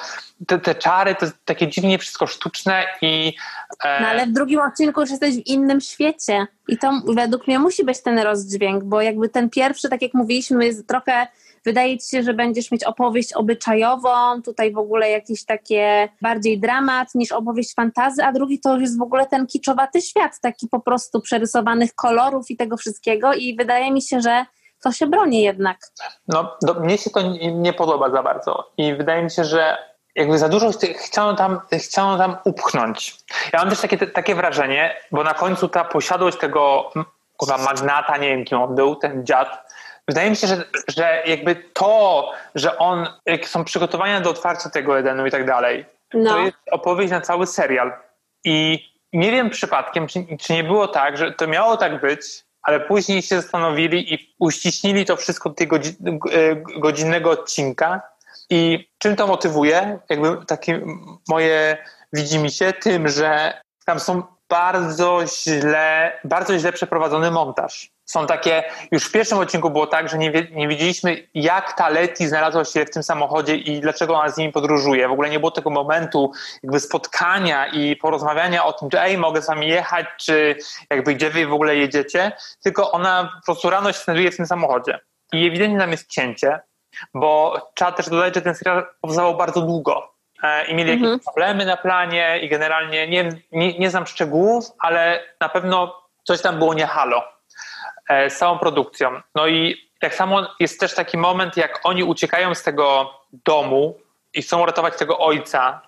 te, 0.46 0.58
te 0.58 0.74
czary, 0.74 1.14
to 1.14 1.24
jest 1.24 1.44
takie 1.44 1.68
dziwnie 1.68 1.98
wszystko 1.98 2.26
sztuczne 2.26 2.84
i... 3.02 3.34
E... 3.84 4.00
No 4.00 4.08
ale 4.08 4.26
w 4.26 4.32
drugim 4.32 4.60
odcinku 4.60 5.00
już 5.00 5.10
jesteś 5.10 5.36
w 5.36 5.46
innym 5.46 5.80
świecie 5.80 6.46
i 6.68 6.78
to 6.78 7.00
według 7.14 7.46
mnie 7.46 7.58
musi 7.58 7.84
być 7.84 8.02
ten 8.02 8.18
rozdźwięk, 8.18 8.84
bo 8.84 9.00
jakby 9.00 9.28
ten 9.28 9.50
pierwszy, 9.50 9.88
tak 9.88 10.02
jak 10.02 10.14
mówiliśmy, 10.14 10.66
jest 10.66 10.88
trochę 10.88 11.26
wydaje 11.66 11.98
ci 11.98 12.08
się, 12.08 12.22
że 12.22 12.34
będziesz 12.34 12.70
mieć 12.70 12.84
opowieść 12.84 13.32
obyczajową, 13.32 14.42
tutaj 14.42 14.72
w 14.72 14.78
ogóle 14.78 15.10
jakiś 15.10 15.44
takie 15.44 16.08
bardziej 16.22 16.60
dramat 16.60 17.14
niż 17.14 17.32
opowieść 17.32 17.74
fantazy, 17.74 18.24
a 18.24 18.32
drugi 18.32 18.60
to 18.60 18.78
jest 18.78 18.98
w 18.98 19.02
ogóle 19.02 19.26
ten 19.26 19.46
kiczowaty 19.46 20.02
świat, 20.02 20.40
taki 20.40 20.68
po 20.68 20.80
prostu 20.80 21.20
przerysowanych 21.20 21.94
kolorów 21.94 22.50
i 22.50 22.56
tego 22.56 22.76
wszystkiego 22.76 23.34
i 23.34 23.56
wydaje 23.56 23.92
mi 23.92 24.02
się, 24.02 24.20
że 24.20 24.46
to 24.82 24.92
się 24.92 25.06
broni 25.06 25.42
jednak. 25.42 25.78
No, 26.28 26.56
do, 26.62 26.74
mnie 26.74 26.98
się 26.98 27.10
to 27.10 27.22
nie, 27.22 27.52
nie 27.52 27.72
podoba 27.72 28.10
za 28.10 28.22
bardzo 28.22 28.72
i 28.76 28.94
wydaje 28.94 29.22
mi 29.22 29.30
się, 29.30 29.44
że 29.44 29.78
jakby 30.14 30.38
za 30.38 30.48
dużo 30.48 30.70
chciano 30.96 31.34
tam, 31.34 31.60
chciano 31.72 32.18
tam 32.18 32.36
upchnąć. 32.44 33.16
Ja 33.52 33.58
mam 33.58 33.70
też 33.70 33.80
takie, 33.80 33.98
takie 33.98 34.34
wrażenie, 34.34 34.96
bo 35.12 35.24
na 35.24 35.34
końcu 35.34 35.68
ta 35.68 35.84
posiadłość 35.84 36.38
tego 36.38 36.90
magnata, 37.64 38.16
nie 38.16 38.28
wiem 38.28 38.44
kim 38.44 38.58
on 38.58 38.74
był, 38.74 38.96
ten 38.96 39.26
dziad, 39.26 39.65
wydaje 40.08 40.30
mi 40.30 40.36
się, 40.36 40.46
że, 40.46 40.64
że 40.88 41.22
jakby 41.26 41.54
to, 41.54 42.32
że 42.54 42.78
on, 42.78 43.08
jak 43.26 43.48
są 43.48 43.64
przygotowania 43.64 44.20
do 44.20 44.30
otwarcia 44.30 44.70
tego 44.70 44.98
Edenu 44.98 45.26
i 45.26 45.30
tak 45.30 45.46
dalej, 45.46 45.84
no. 46.14 46.30
to 46.30 46.38
jest 46.38 46.56
opowieść 46.70 47.10
na 47.10 47.20
cały 47.20 47.46
serial. 47.46 47.92
I 48.44 48.86
nie 49.12 49.30
wiem 49.30 49.50
przypadkiem, 49.50 50.06
czy, 50.06 50.26
czy 50.40 50.52
nie 50.52 50.64
było 50.64 50.88
tak, 50.88 51.16
że 51.16 51.32
to 51.32 51.46
miało 51.46 51.76
tak 51.76 52.00
być, 52.00 52.20
ale 52.62 52.80
później 52.80 53.22
się 53.22 53.36
zastanowili 53.36 54.14
i 54.14 54.34
uściśnili 54.38 55.04
to 55.04 55.16
wszystko 55.16 55.48
do 55.48 55.54
tego 55.54 55.78
godzinnego 56.78 57.30
odcinka. 57.30 58.02
I 58.50 58.88
czym 58.98 59.16
to 59.16 59.26
motywuje? 59.26 59.98
Jakby 60.08 60.46
takie 60.46 60.80
moje 61.28 61.76
widzimy 62.12 62.50
się 62.50 62.72
tym, 62.72 63.08
że 63.08 63.60
tam 63.84 64.00
są 64.00 64.22
bardzo 64.48 65.20
źle, 65.26 66.12
bardzo 66.24 66.58
źle 66.58 66.72
przeprowadzony 66.72 67.30
montaż. 67.30 67.90
Są 68.06 68.26
takie, 68.26 68.62
już 68.92 69.04
w 69.04 69.12
pierwszym 69.12 69.38
odcinku 69.38 69.70
było 69.70 69.86
tak, 69.86 70.08
że 70.08 70.18
nie, 70.18 70.30
nie 70.50 70.68
wiedzieliśmy, 70.68 71.28
jak 71.34 71.72
ta 71.72 71.88
Leti 71.88 72.28
znalazła 72.28 72.64
się 72.64 72.84
w 72.84 72.90
tym 72.90 73.02
samochodzie 73.02 73.56
i 73.56 73.80
dlaczego 73.80 74.14
ona 74.14 74.28
z 74.28 74.36
nimi 74.36 74.52
podróżuje. 74.52 75.08
W 75.08 75.12
ogóle 75.12 75.30
nie 75.30 75.38
było 75.38 75.50
tego 75.50 75.70
momentu 75.70 76.32
jakby 76.62 76.80
spotkania 76.80 77.66
i 77.66 77.96
porozmawiania 77.96 78.64
o 78.64 78.72
tym, 78.72 78.90
czy 78.90 79.00
ej, 79.00 79.18
mogę 79.18 79.42
z 79.42 79.46
wami 79.46 79.68
jechać, 79.68 80.06
czy 80.18 80.56
jakby 80.90 81.14
gdzie 81.14 81.30
wy 81.30 81.46
w 81.46 81.52
ogóle 81.52 81.76
jedziecie, 81.76 82.32
tylko 82.62 82.92
ona 82.92 83.32
po 83.40 83.44
prostu 83.44 83.70
rano 83.70 83.92
się 83.92 83.98
znajduje 83.98 84.30
w 84.30 84.36
tym 84.36 84.46
samochodzie. 84.46 84.98
I 85.32 85.46
ewidentnie 85.46 85.78
tam 85.78 85.90
jest 85.90 86.10
cięcie, 86.10 86.60
bo 87.14 87.60
trzeba 87.74 87.92
też 87.92 88.08
dodać, 88.08 88.34
że 88.34 88.42
ten 88.42 88.54
serial 88.54 88.86
powstawał 89.00 89.36
bardzo 89.36 89.60
długo 89.60 90.14
e, 90.42 90.66
i 90.66 90.74
mieli 90.74 90.92
mhm. 90.92 91.10
jakieś 91.10 91.24
problemy 91.24 91.66
na 91.66 91.76
planie 91.76 92.40
i 92.42 92.48
generalnie 92.48 93.08
nie, 93.08 93.28
nie, 93.52 93.78
nie 93.78 93.90
znam 93.90 94.06
szczegółów, 94.06 94.64
ale 94.78 95.22
na 95.40 95.48
pewno 95.48 96.02
coś 96.24 96.42
tam 96.42 96.58
było 96.58 96.74
nie 96.74 96.86
halo 96.86 97.35
z 98.08 98.36
całą 98.36 98.58
produkcją. 98.58 99.20
No 99.34 99.46
i 99.46 99.86
tak 100.00 100.14
samo 100.14 100.46
jest 100.60 100.80
też 100.80 100.94
taki 100.94 101.18
moment, 101.18 101.56
jak 101.56 101.80
oni 101.84 102.04
uciekają 102.04 102.54
z 102.54 102.62
tego 102.62 103.14
domu 103.32 103.98
i 104.34 104.42
chcą 104.42 104.66
ratować 104.66 104.96
tego 104.96 105.18
ojca, 105.18 105.80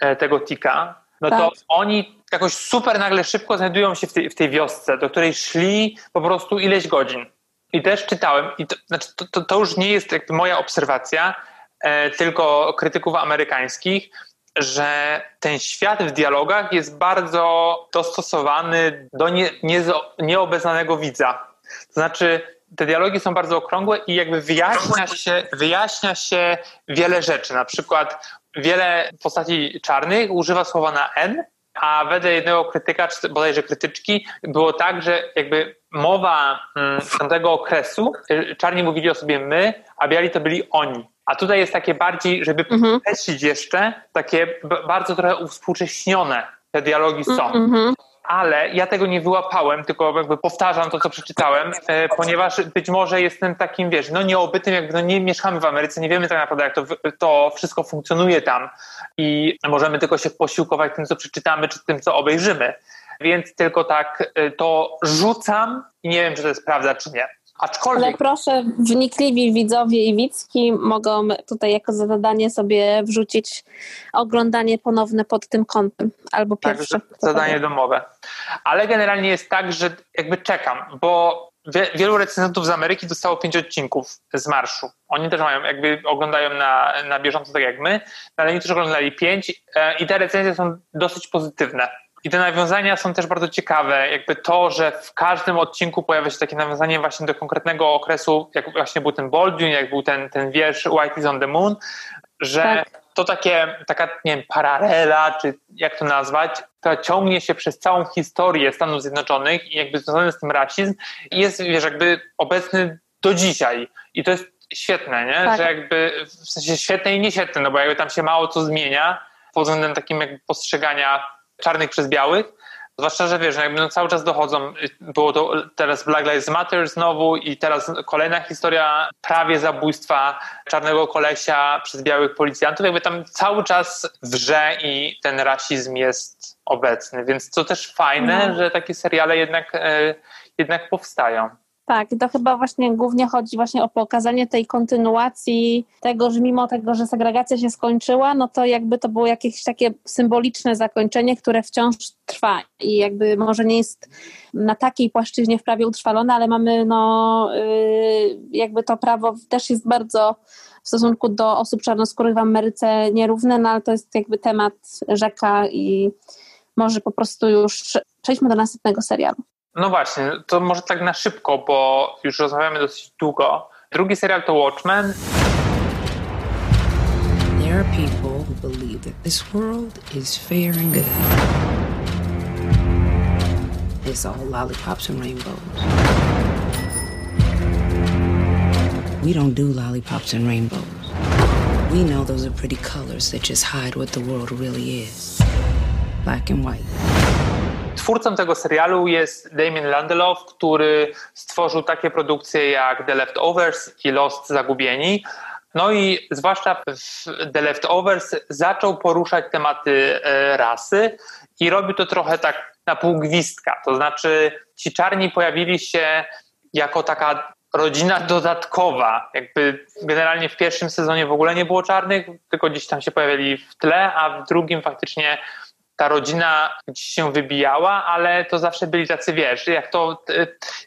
e, 0.00 0.16
tego 0.16 0.40
Tika, 0.40 0.94
no 1.20 1.30
tak. 1.30 1.38
to 1.38 1.52
oni 1.68 2.18
jakoś 2.32 2.52
super 2.52 2.98
nagle 2.98 3.24
szybko 3.24 3.56
znajdują 3.56 3.94
się 3.94 4.06
w 4.06 4.12
tej, 4.12 4.30
w 4.30 4.34
tej 4.34 4.50
wiosce, 4.50 4.98
do 4.98 5.10
której 5.10 5.34
szli 5.34 5.98
po 6.12 6.20
prostu 6.20 6.58
ileś 6.58 6.88
godzin. 6.88 7.26
I 7.72 7.82
też 7.82 8.06
czytałem, 8.06 8.50
i 8.58 8.66
to, 8.66 8.76
znaczy 8.86 9.08
to, 9.16 9.24
to, 9.30 9.40
to 9.40 9.58
już 9.58 9.76
nie 9.76 9.92
jest 9.92 10.12
jakby 10.12 10.34
moja 10.34 10.58
obserwacja, 10.58 11.34
e, 11.80 12.10
tylko 12.10 12.74
krytyków 12.78 13.14
amerykańskich, 13.14 14.10
że 14.56 15.20
ten 15.40 15.58
świat 15.58 16.02
w 16.02 16.10
dialogach 16.10 16.72
jest 16.72 16.98
bardzo 16.98 17.88
dostosowany 17.92 19.08
do 19.12 19.28
nie, 19.28 19.50
nie, 19.62 19.82
nieobeznanego 20.18 20.96
widza. 20.96 21.49
To 21.86 21.92
znaczy, 21.92 22.40
te 22.76 22.86
dialogi 22.86 23.20
są 23.20 23.34
bardzo 23.34 23.56
okrągłe 23.56 23.98
i 24.06 24.14
jakby 24.14 24.40
wyjaśnia 24.40 25.06
się, 25.06 25.42
wyjaśnia 25.52 26.14
się 26.14 26.58
wiele 26.88 27.22
rzeczy. 27.22 27.54
Na 27.54 27.64
przykład 27.64 28.26
wiele 28.56 29.10
postaci 29.22 29.80
czarnych 29.82 30.30
używa 30.30 30.64
słowa 30.64 30.92
na 30.92 31.10
N, 31.16 31.44
a 31.74 32.04
wedle 32.04 32.32
jednego 32.32 32.64
krytyka, 32.64 33.08
czy 33.08 33.28
bodajże 33.28 33.62
krytyczki, 33.62 34.26
było 34.42 34.72
tak, 34.72 35.02
że 35.02 35.22
jakby 35.36 35.76
mowa 35.90 36.60
mm, 36.76 37.00
tamtego 37.18 37.52
okresu, 37.52 38.12
y, 38.30 38.56
czarni 38.56 38.82
mówili 38.82 39.10
o 39.10 39.14
sobie 39.14 39.38
my, 39.38 39.84
a 39.96 40.08
biali 40.08 40.30
to 40.30 40.40
byli 40.40 40.70
oni. 40.70 41.08
A 41.26 41.34
tutaj 41.36 41.58
jest 41.58 41.72
takie 41.72 41.94
bardziej, 41.94 42.44
żeby 42.44 42.64
mhm. 42.70 43.00
jeszcze, 43.42 43.92
takie 44.12 44.60
bardzo 44.86 45.16
trochę 45.16 45.36
uwspółcześnione 45.36 46.46
te 46.70 46.82
dialogi 46.82 47.24
są. 47.24 47.52
Mhm 47.52 47.94
ale 48.30 48.68
ja 48.68 48.86
tego 48.86 49.06
nie 49.06 49.20
wyłapałem, 49.20 49.84
tylko 49.84 50.16
jakby 50.16 50.36
powtarzam 50.36 50.90
to, 50.90 51.00
co 51.00 51.10
przeczytałem, 51.10 51.72
e, 51.86 52.08
ponieważ 52.08 52.62
być 52.62 52.88
może 52.88 53.20
jestem 53.22 53.54
takim, 53.54 53.90
wiesz, 53.90 54.10
no 54.10 54.22
nieobytym, 54.22 54.74
jakby 54.74 54.92
no 54.92 55.00
nie 55.00 55.20
mieszkamy 55.20 55.60
w 55.60 55.64
Ameryce, 55.64 56.00
nie 56.00 56.08
wiemy 56.08 56.28
tak 56.28 56.38
naprawdę, 56.38 56.64
jak 56.64 56.74
to, 56.74 56.84
to 57.18 57.52
wszystko 57.56 57.82
funkcjonuje 57.82 58.42
tam 58.42 58.68
i 59.16 59.58
możemy 59.68 59.98
tylko 59.98 60.18
się 60.18 60.30
posiłkować 60.30 60.92
tym, 60.96 61.06
co 61.06 61.16
przeczytamy, 61.16 61.68
czy 61.68 61.84
tym, 61.84 62.00
co 62.00 62.16
obejrzymy. 62.16 62.74
Więc 63.20 63.54
tylko 63.54 63.84
tak 63.84 64.32
e, 64.34 64.50
to 64.50 64.98
rzucam 65.02 65.84
i 66.02 66.08
nie 66.08 66.22
wiem, 66.22 66.34
czy 66.34 66.42
to 66.42 66.48
jest 66.48 66.64
prawda, 66.64 66.94
czy 66.94 67.10
nie. 67.10 67.28
Aczkolwiek... 67.60 68.04
Ale 68.04 68.16
proszę, 68.16 68.64
wnikliwi 68.78 69.52
widzowie 69.52 70.04
i 70.04 70.16
widzki 70.16 70.72
mogą 70.72 71.28
tutaj 71.48 71.72
jako 71.72 71.92
zadanie 71.92 72.50
sobie 72.50 73.02
wrzucić 73.02 73.64
oglądanie 74.12 74.78
ponowne 74.78 75.24
pod 75.24 75.48
tym 75.48 75.64
kątem, 75.64 76.10
albo 76.32 76.56
tak, 76.56 76.76
pierwsze. 76.76 77.00
Tak, 77.00 77.18
zadanie 77.18 77.60
domowe. 77.60 78.02
Ale 78.64 78.88
generalnie 78.88 79.28
jest 79.28 79.50
tak, 79.50 79.72
że 79.72 79.90
jakby 80.18 80.36
czekam, 80.36 80.78
bo 81.00 81.50
wielu 81.94 82.18
recenzentów 82.18 82.66
z 82.66 82.70
Ameryki 82.70 83.06
dostało 83.06 83.36
pięć 83.36 83.56
odcinków 83.56 84.18
z 84.34 84.46
marszu. 84.46 84.90
Oni 85.08 85.30
też 85.30 85.40
mają, 85.40 85.62
jakby 85.62 86.02
oglądają 86.06 86.54
na, 86.54 86.92
na 87.08 87.20
bieżąco 87.20 87.52
tak 87.52 87.62
jak 87.62 87.80
my, 87.80 88.00
ale 88.36 88.50
oni 88.50 88.60
też 88.60 88.70
oglądali 88.70 89.12
pięć 89.12 89.62
e, 89.76 89.98
i 89.98 90.06
te 90.06 90.18
recenzje 90.18 90.54
są 90.54 90.76
dosyć 90.94 91.28
pozytywne. 91.28 91.88
I 92.24 92.30
te 92.30 92.38
nawiązania 92.38 92.96
są 92.96 93.14
też 93.14 93.26
bardzo 93.26 93.48
ciekawe. 93.48 94.08
Jakby 94.10 94.36
to, 94.36 94.70
że 94.70 94.92
w 95.02 95.14
każdym 95.14 95.58
odcinku 95.58 96.02
pojawia 96.02 96.30
się 96.30 96.38
takie 96.38 96.56
nawiązanie 96.56 97.00
właśnie 97.00 97.26
do 97.26 97.34
konkretnego 97.34 97.94
okresu, 97.94 98.50
jak 98.54 98.72
właśnie 98.72 99.00
był 99.00 99.12
ten 99.12 99.30
Baldwin, 99.30 99.68
jak 99.68 99.90
był 99.90 100.02
ten, 100.02 100.30
ten 100.30 100.50
wiersz 100.50 100.86
White 100.86 101.20
is 101.20 101.26
on 101.26 101.40
the 101.40 101.46
Moon, 101.46 101.76
że 102.40 102.62
tak. 102.62 103.02
to 103.14 103.24
takie, 103.24 103.76
taka, 103.86 104.08
nie 104.24 104.36
wiem, 104.36 104.44
paralela, 104.48 105.38
czy 105.42 105.54
jak 105.74 105.98
to 105.98 106.04
nazwać, 106.04 106.62
która 106.80 106.96
ciągnie 106.96 107.40
się 107.40 107.54
przez 107.54 107.78
całą 107.78 108.04
historię 108.04 108.72
Stanów 108.72 109.02
Zjednoczonych 109.02 109.72
i 109.72 109.76
jakby 109.76 109.98
związany 109.98 110.32
z 110.32 110.40
tym 110.40 110.50
rasizm 110.50 110.94
jest, 111.30 111.62
wiesz, 111.62 111.84
jakby 111.84 112.20
obecny 112.38 112.98
do 113.22 113.34
dzisiaj. 113.34 113.88
I 114.14 114.24
to 114.24 114.30
jest 114.30 114.44
świetne, 114.74 115.26
nie? 115.26 115.34
Tak. 115.34 115.56
Że 115.56 115.62
jakby, 115.62 116.12
w 116.26 116.50
sensie 116.50 116.76
świetne 116.76 117.14
i 117.14 117.20
nieświetne, 117.20 117.60
no 117.60 117.70
bo 117.70 117.78
jakby 117.78 117.96
tam 117.96 118.10
się 118.10 118.22
mało 118.22 118.48
co 118.48 118.64
zmienia 118.64 119.26
pod 119.54 119.64
względem 119.64 119.94
takim 119.94 120.20
jakby 120.20 120.40
postrzegania 120.46 121.26
czarnych 121.60 121.90
przez 121.90 122.08
białych. 122.08 122.52
Zwłaszcza, 122.98 123.26
że 123.26 123.38
wiesz, 123.38 123.56
jakby 123.56 123.80
no 123.80 123.88
cały 123.88 124.08
czas 124.08 124.24
dochodzą, 124.24 124.74
było 125.00 125.32
to 125.32 125.52
teraz 125.76 126.04
Black 126.04 126.26
Lives 126.26 126.48
Matter 126.48 126.88
znowu 126.88 127.36
i 127.36 127.56
teraz 127.56 127.92
kolejna 128.06 128.40
historia 128.40 129.08
prawie 129.20 129.58
zabójstwa 129.58 130.40
czarnego 130.68 131.06
kolesia 131.08 131.80
przez 131.84 132.02
białych 132.02 132.34
policjantów. 132.34 132.84
Jakby 132.84 133.00
tam 133.00 133.24
cały 133.24 133.64
czas 133.64 134.10
wrze 134.22 134.76
i 134.82 135.18
ten 135.22 135.40
rasizm 135.40 135.96
jest 135.96 136.58
obecny, 136.64 137.24
więc 137.24 137.50
to 137.50 137.64
też 137.64 137.94
fajne, 137.94 138.48
no. 138.48 138.54
że 138.54 138.70
takie 138.70 138.94
seriale 138.94 139.36
jednak, 139.36 139.70
e, 139.74 140.14
jednak 140.58 140.88
powstają. 140.88 141.50
Tak, 141.90 142.08
to 142.20 142.28
chyba 142.28 142.56
właśnie 142.56 142.96
głównie 142.96 143.26
chodzi 143.26 143.56
właśnie 143.56 143.82
o 143.82 143.88
pokazanie 143.88 144.46
tej 144.46 144.66
kontynuacji 144.66 145.86
tego, 146.00 146.30
że 146.30 146.40
mimo 146.40 146.68
tego, 146.68 146.94
że 146.94 147.06
segregacja 147.06 147.58
się 147.58 147.70
skończyła, 147.70 148.34
no 148.34 148.48
to 148.48 148.64
jakby 148.64 148.98
to 148.98 149.08
było 149.08 149.26
jakieś 149.26 149.64
takie 149.64 149.94
symboliczne 150.04 150.76
zakończenie, 150.76 151.36
które 151.36 151.62
wciąż 151.62 151.96
trwa 152.26 152.60
i 152.80 152.96
jakby 152.96 153.36
może 153.36 153.64
nie 153.64 153.76
jest 153.76 154.08
na 154.54 154.74
takiej 154.74 155.10
płaszczyźnie 155.10 155.58
w 155.58 155.62
prawie 155.62 155.86
utrwalone, 155.86 156.34
ale 156.34 156.48
mamy 156.48 156.84
no 156.84 157.50
yy, 157.54 158.40
jakby 158.52 158.82
to 158.82 158.96
prawo 158.96 159.34
też 159.48 159.70
jest 159.70 159.88
bardzo 159.88 160.36
w 160.82 160.88
stosunku 160.88 161.28
do 161.28 161.58
osób 161.58 161.82
czarnoskórych 161.82 162.34
w 162.34 162.38
Ameryce 162.38 163.12
nierówne, 163.12 163.58
no 163.58 163.68
ale 163.68 163.80
to 163.80 163.92
jest 163.92 164.14
jakby 164.14 164.38
temat 164.38 164.74
rzeka 165.08 165.68
i 165.68 166.10
może 166.76 167.00
po 167.00 167.10
prostu 167.10 167.48
już 167.48 167.98
przejdźmy 168.22 168.48
do 168.48 168.54
następnego 168.54 169.02
serialu. 169.02 169.42
No 169.74 169.90
właśnie, 169.90 170.32
to 170.46 170.60
może 170.60 170.82
tak 170.82 171.02
na 171.02 171.12
szybko, 171.12 171.58
bo 171.58 172.18
już 172.24 172.38
rozmawiamy 172.38 172.78
dosyć 172.78 173.12
długo. 173.20 173.68
Drugi 173.92 174.16
serial 174.16 174.42
to 174.42 174.54
Watchmen. 174.54 175.14
believe 178.60 179.02
that 179.02 179.22
this 179.22 179.54
world 179.54 179.98
is 180.14 180.36
fair 180.36 180.72
and 180.72 180.92
good. 180.92 181.06
It's 184.04 184.24
all 184.26 184.44
lollipops 184.44 185.08
and 185.08 185.20
rainbows. 185.20 185.58
We 189.22 189.32
don't 189.32 189.54
do 189.54 189.66
lollipops 189.72 190.34
and 190.34 190.46
rainbows. 190.46 190.84
We 191.92 192.04
know 192.04 192.24
those 192.24 192.44
are 192.44 192.50
pretty 192.50 192.76
colors 192.76 193.30
that 193.30 193.42
just 193.42 193.64
hide 193.64 193.96
what 193.96 194.12
the 194.12 194.20
world 194.20 194.52
really 194.52 195.00
is 195.00 195.40
black 196.24 196.50
and 196.50 196.64
white. 196.64 197.19
Twórcą 198.02 198.36
tego 198.36 198.54
serialu 198.54 199.08
jest 199.08 199.56
Damien 199.56 199.86
Landelow, 199.86 200.44
który 200.44 201.12
stworzył 201.34 201.82
takie 201.82 202.10
produkcje 202.10 202.70
jak 202.70 203.06
The 203.06 203.14
Leftovers 203.14 204.04
i 204.04 204.10
Lost 204.10 204.48
Zagubieni. 204.48 205.24
No 205.74 205.92
i 205.92 206.28
zwłaszcza 206.30 206.74
w 206.74 207.24
The 207.52 207.60
Leftovers 207.60 208.36
zaczął 208.48 208.96
poruszać 208.96 209.44
tematy 209.52 210.20
e, 210.24 210.56
rasy 210.56 211.18
i 211.60 211.70
robił 211.70 211.94
to 211.94 212.06
trochę 212.06 212.38
tak 212.38 212.76
na 212.86 212.96
pół 212.96 213.18
gwizdka. 213.18 213.82
To 213.84 213.94
znaczy 213.94 214.52
ci 214.76 214.92
czarni 214.92 215.30
pojawili 215.30 215.78
się 215.78 216.24
jako 216.72 217.02
taka 217.02 217.52
rodzina 217.74 218.20
dodatkowa. 218.20 219.30
Jakby 219.34 219.86
generalnie 220.02 220.48
w 220.48 220.56
pierwszym 220.56 220.90
sezonie 220.90 221.26
w 221.26 221.32
ogóle 221.32 221.54
nie 221.54 221.64
było 221.64 221.82
czarnych, 221.82 222.26
tylko 222.50 222.70
gdzieś 222.70 222.86
tam 222.86 223.00
się 223.00 223.10
pojawiali 223.10 223.56
w 223.56 223.74
tle, 223.74 224.14
a 224.14 224.40
w 224.40 224.48
drugim 224.48 224.82
faktycznie 224.82 225.38
ta 226.00 226.08
rodzina 226.08 226.70
gdzieś 226.88 227.04
się 227.04 227.32
wybijała, 227.32 228.04
ale 228.04 228.44
to 228.44 228.58
zawsze 228.58 228.86
byli 228.86 229.08
tacy, 229.08 229.32
wiesz, 229.32 229.66
jak 229.66 229.90
to, 229.90 230.24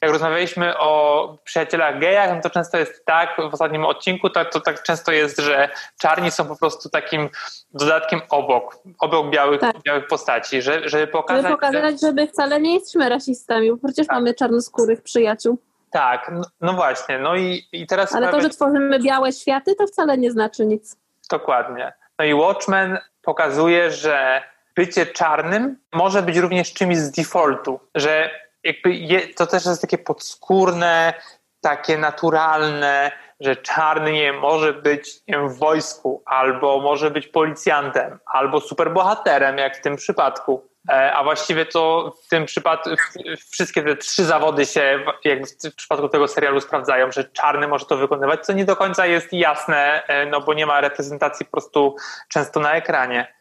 jak 0.02 0.12
rozmawialiśmy 0.12 0.78
o 0.78 1.38
przyjacielach 1.43 1.99
gejach, 1.99 2.36
no 2.36 2.41
to 2.41 2.49
często 2.49 2.78
jest 2.78 3.06
tak, 3.06 3.38
w 3.38 3.54
ostatnim 3.54 3.86
odcinku, 3.86 4.30
to, 4.30 4.45
to 4.45 4.60
tak 4.60 4.84
często 4.84 5.12
jest, 5.12 5.39
że 5.39 5.69
czarni 6.02 6.32
są 6.32 6.45
po 6.45 6.56
prostu 6.56 6.89
takim 6.89 7.30
dodatkiem 7.73 8.21
obok, 8.30 8.80
obok 8.99 9.30
białych, 9.30 9.62
tak. 9.62 9.82
białych 9.82 10.08
postaci, 10.08 10.62
że, 10.62 10.89
żeby 10.89 11.08
pokazać... 11.08 11.43
Żeby 11.43 11.56
pokazać, 11.56 12.02
że... 12.02 12.08
żeby 12.08 12.28
wcale 12.28 12.62
nie 12.62 12.73
jesteśmy 12.73 13.10
rasistami, 13.10 13.71
bo 13.71 13.78
przecież 13.88 14.08
tak. 14.08 14.15
mamy 14.15 14.34
czarnoskórych 14.34 15.02
przyjaciół. 15.02 15.58
Tak, 15.91 16.32
no, 16.34 16.41
no 16.62 16.73
właśnie, 16.73 17.19
no 17.19 17.36
i, 17.36 17.67
i 17.71 17.88
teraz... 17.88 18.15
Ale 18.15 18.32
to, 18.32 18.41
że 18.41 18.49
tworzymy 18.49 18.99
białe 18.99 19.32
światy, 19.32 19.76
to 19.76 19.88
wcale 19.88 20.17
nie 20.17 20.32
znaczy 20.32 20.65
nic. 20.65 20.97
Dokładnie. 21.30 21.93
No 22.19 22.26
i 22.26 22.34
Watchmen 22.34 22.97
pokazuje, 23.21 23.91
że 23.91 24.43
bycie 24.76 25.06
czarnym 25.06 25.78
może 25.94 26.22
być 26.22 26.38
również 26.38 26.74
czymś 26.74 26.98
z 26.98 27.12
defaultu, 27.12 27.80
że 27.96 28.30
jakby 28.64 28.94
je, 28.94 29.28
to 29.28 29.48
też 29.48 29.66
jest 29.66 29.82
takie 29.82 29.98
podskórne, 29.98 31.14
takie 31.62 31.98
naturalne, 31.98 33.12
że 33.40 33.56
czarny 33.56 34.12
nie 34.12 34.34
może 34.34 34.74
być 34.74 35.16
nie 35.28 35.36
wiem, 35.36 35.50
w 35.50 35.58
wojsku, 35.58 36.24
albo 36.26 36.82
może 36.82 37.12
być 37.12 37.28
policjantem, 37.28 38.20
albo 38.26 38.60
superbohaterem, 38.60 39.58
jak 39.58 39.78
w 39.78 39.82
tym 39.82 39.96
przypadku. 39.96 40.68
E, 40.90 41.14
a 41.14 41.24
właściwie 41.24 41.66
to 41.66 42.14
w 42.26 42.30
tym 42.30 42.46
przypadku 42.46 42.90
wszystkie 43.52 43.84
te 43.84 43.96
trzy 43.96 44.26
zawody 44.26 44.66
się, 44.66 45.06
jak 45.24 45.40
w 45.48 45.76
przypadku 45.76 46.10
tego 46.10 46.28
serialu, 46.28 46.62
sprawdzają, 46.62 47.12
że 47.12 47.24
czarny 47.24 47.68
może 47.68 47.86
to 47.86 47.98
wykonywać, 47.98 48.46
co 48.46 48.54
nie 48.54 48.66
do 48.66 48.76
końca 48.76 49.06
jest 49.06 49.34
jasne, 49.34 50.04
e, 50.08 50.26
no 50.26 50.42
bo 50.42 50.54
nie 50.54 50.66
ma 50.66 50.82
reprezentacji 50.82 51.46
po 51.46 51.52
prostu 51.52 51.96
często 52.30 52.60
na 52.60 52.74
ekranie. 52.74 53.34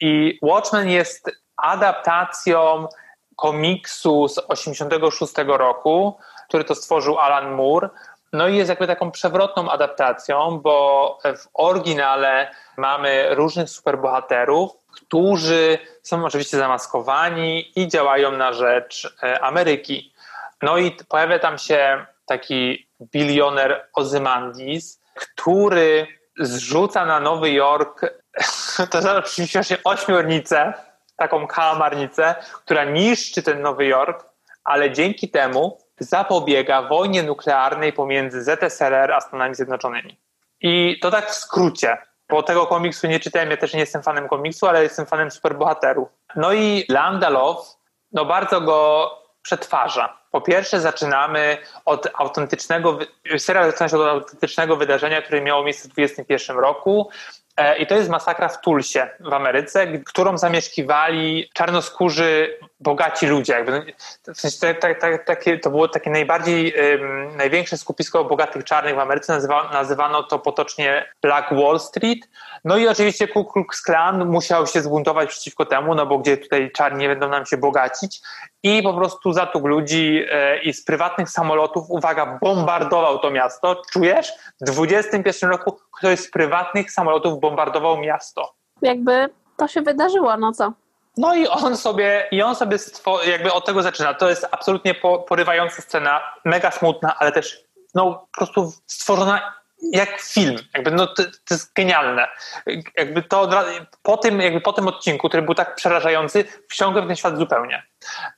I 0.00 0.38
Watchmen 0.42 0.88
jest 0.88 1.30
adaptacją 1.56 2.88
komiksu 3.36 4.28
z 4.28 4.38
86 4.48 5.32
roku, 5.46 6.18
który 6.48 6.64
to 6.64 6.74
stworzył 6.74 7.18
Alan 7.18 7.54
Moore. 7.54 7.88
No 8.32 8.48
i 8.48 8.56
jest 8.56 8.68
jakby 8.68 8.86
taką 8.86 9.10
przewrotną 9.10 9.70
adaptacją, 9.70 10.60
bo 10.62 11.18
w 11.24 11.48
oryginale 11.54 12.50
mamy 12.76 13.34
różnych 13.34 13.70
superbohaterów, 13.70 14.70
którzy 14.92 15.78
są 16.02 16.24
oczywiście 16.24 16.56
zamaskowani 16.56 17.80
i 17.80 17.88
działają 17.88 18.32
na 18.32 18.52
rzecz 18.52 19.16
e, 19.22 19.40
Ameryki. 19.40 20.12
No 20.62 20.78
i 20.78 20.96
pojawia 21.08 21.38
tam 21.38 21.58
się 21.58 22.06
taki 22.26 22.88
bilioner 23.02 23.88
Ozymandis, 23.94 25.00
który 25.14 26.06
zrzuca 26.38 27.06
na 27.06 27.20
Nowy 27.20 27.50
Jork 27.50 28.19
to 28.90 29.02
zaraz 29.02 29.36
się 29.62 29.76
ośmiornicę, 29.84 30.72
taką 31.16 31.46
kałamarnicę, 31.46 32.34
która 32.64 32.84
niszczy 32.84 33.42
ten 33.42 33.62
Nowy 33.62 33.86
Jork, 33.86 34.26
ale 34.64 34.92
dzięki 34.92 35.28
temu 35.28 35.78
zapobiega 35.98 36.82
wojnie 36.82 37.22
nuklearnej 37.22 37.92
pomiędzy 37.92 38.42
ZSRR 38.42 39.12
a 39.12 39.20
Stanami 39.20 39.54
Zjednoczonymi. 39.54 40.20
I 40.60 40.98
to 41.02 41.10
tak 41.10 41.30
w 41.30 41.34
skrócie, 41.34 41.96
bo 42.28 42.42
tego 42.42 42.66
komiksu 42.66 43.06
nie 43.06 43.20
czytałem, 43.20 43.50
ja 43.50 43.56
też 43.56 43.74
nie 43.74 43.80
jestem 43.80 44.02
fanem 44.02 44.28
komiksu, 44.28 44.66
ale 44.66 44.82
jestem 44.82 45.06
fanem 45.06 45.30
superbohaterów. 45.30 46.08
No 46.36 46.52
i 46.52 46.84
Landalow, 46.88 47.76
no 48.12 48.24
bardzo 48.24 48.60
go 48.60 49.10
przetwarza. 49.42 50.20
Po 50.30 50.40
pierwsze 50.40 50.80
zaczynamy 50.80 51.58
od 51.84 52.08
autentycznego, 52.14 52.98
serial 53.38 53.70
zaczyna 53.70 53.88
się 53.88 53.98
od 53.98 54.08
autentycznego 54.08 54.76
wydarzenia, 54.76 55.22
które 55.22 55.40
miało 55.40 55.64
miejsce 55.64 55.88
w 55.88 55.92
2021 55.92 56.58
roku. 56.58 57.10
E, 57.56 57.78
I 57.78 57.86
to 57.86 57.94
jest 57.94 58.10
masakra 58.10 58.48
w 58.48 58.60
Tulsie 58.60 59.10
w 59.20 59.32
Ameryce, 59.32 59.86
którą 59.98 60.38
zamieszkiwali 60.38 61.50
czarnoskórzy, 61.54 62.58
bogaci 62.80 63.26
ludzie. 63.26 63.52
Jakby, 63.52 63.92
w 64.34 64.40
sensie 64.40 64.74
tak, 64.74 65.00
tak, 65.00 65.24
takie, 65.24 65.58
to 65.58 65.70
było 65.70 65.88
takie 65.88 66.10
najbardziej, 66.10 66.74
um, 67.00 67.36
największe 67.36 67.78
skupisko 67.78 68.24
bogatych 68.24 68.64
czarnych 68.64 68.94
w 68.94 68.98
Ameryce. 68.98 69.32
Nazywa, 69.32 69.70
nazywano 69.72 70.22
to 70.22 70.38
potocznie 70.38 71.12
Black 71.22 71.54
Wall 71.54 71.80
Street. 71.80 72.28
No 72.64 72.76
i 72.76 72.88
oczywiście 72.88 73.28
Ku 73.28 73.44
Klux 73.44 73.82
Klan 73.82 74.26
musiał 74.26 74.66
się 74.66 74.82
zbuntować 74.82 75.28
przeciwko 75.28 75.66
temu, 75.66 75.94
no 75.94 76.06
bo 76.06 76.18
gdzie 76.18 76.36
tutaj 76.36 76.70
czarni 76.72 77.08
będą 77.08 77.28
nam 77.28 77.46
się 77.46 77.56
bogacić. 77.56 78.20
I 78.62 78.82
po 78.82 78.94
prostu 78.94 79.32
zatłukł 79.32 79.68
ludzi 79.68 80.24
e, 80.30 80.58
i 80.62 80.72
z 80.72 80.84
prywatnych 80.84 81.30
samolotów, 81.30 81.84
uwaga, 81.88 82.38
bombardował 82.42 83.18
to 83.18 83.30
miasto. 83.30 83.82
Czujesz? 83.92 84.32
W 84.60 84.86
XXI 84.92 85.46
roku 85.46 85.78
ktoś 85.98 86.20
z 86.20 86.30
prywatnych 86.30 86.92
samolotów 86.92 87.40
bombardował 87.40 87.98
miasto. 87.98 88.54
Jakby 88.82 89.28
to 89.56 89.68
się 89.68 89.82
wydarzyło, 89.82 90.36
no 90.36 90.52
co? 90.52 90.72
No 91.20 91.34
i 91.34 91.46
on 91.48 91.76
sobie, 91.76 92.28
i 92.30 92.42
on 92.42 92.56
sobie 92.56 92.78
jakby 93.26 93.52
od 93.52 93.66
tego 93.66 93.82
zaczyna. 93.82 94.14
To 94.14 94.28
jest 94.28 94.46
absolutnie 94.50 94.94
porywająca 95.28 95.82
scena, 95.82 96.20
mega 96.44 96.70
smutna, 96.70 97.16
ale 97.18 97.32
też 97.32 97.64
no, 97.94 98.26
po 98.32 98.38
prostu 98.38 98.72
stworzona 98.86 99.54
jak 99.92 100.20
film. 100.20 100.56
Jakby, 100.74 100.90
no, 100.90 101.06
to, 101.06 101.24
to 101.24 101.54
jest 101.54 101.72
genialne. 101.74 102.28
Jakby 102.96 103.22
to 103.22 103.50
po 104.02 104.16
tym, 104.16 104.40
jakby 104.40 104.60
po 104.60 104.72
tym 104.72 104.88
odcinku, 104.88 105.28
który 105.28 105.42
był 105.42 105.54
tak 105.54 105.74
przerażający, 105.74 106.44
wsiągłem 106.68 107.04
w 107.04 107.08
ten 107.08 107.16
świat 107.16 107.38
zupełnie. 107.38 107.82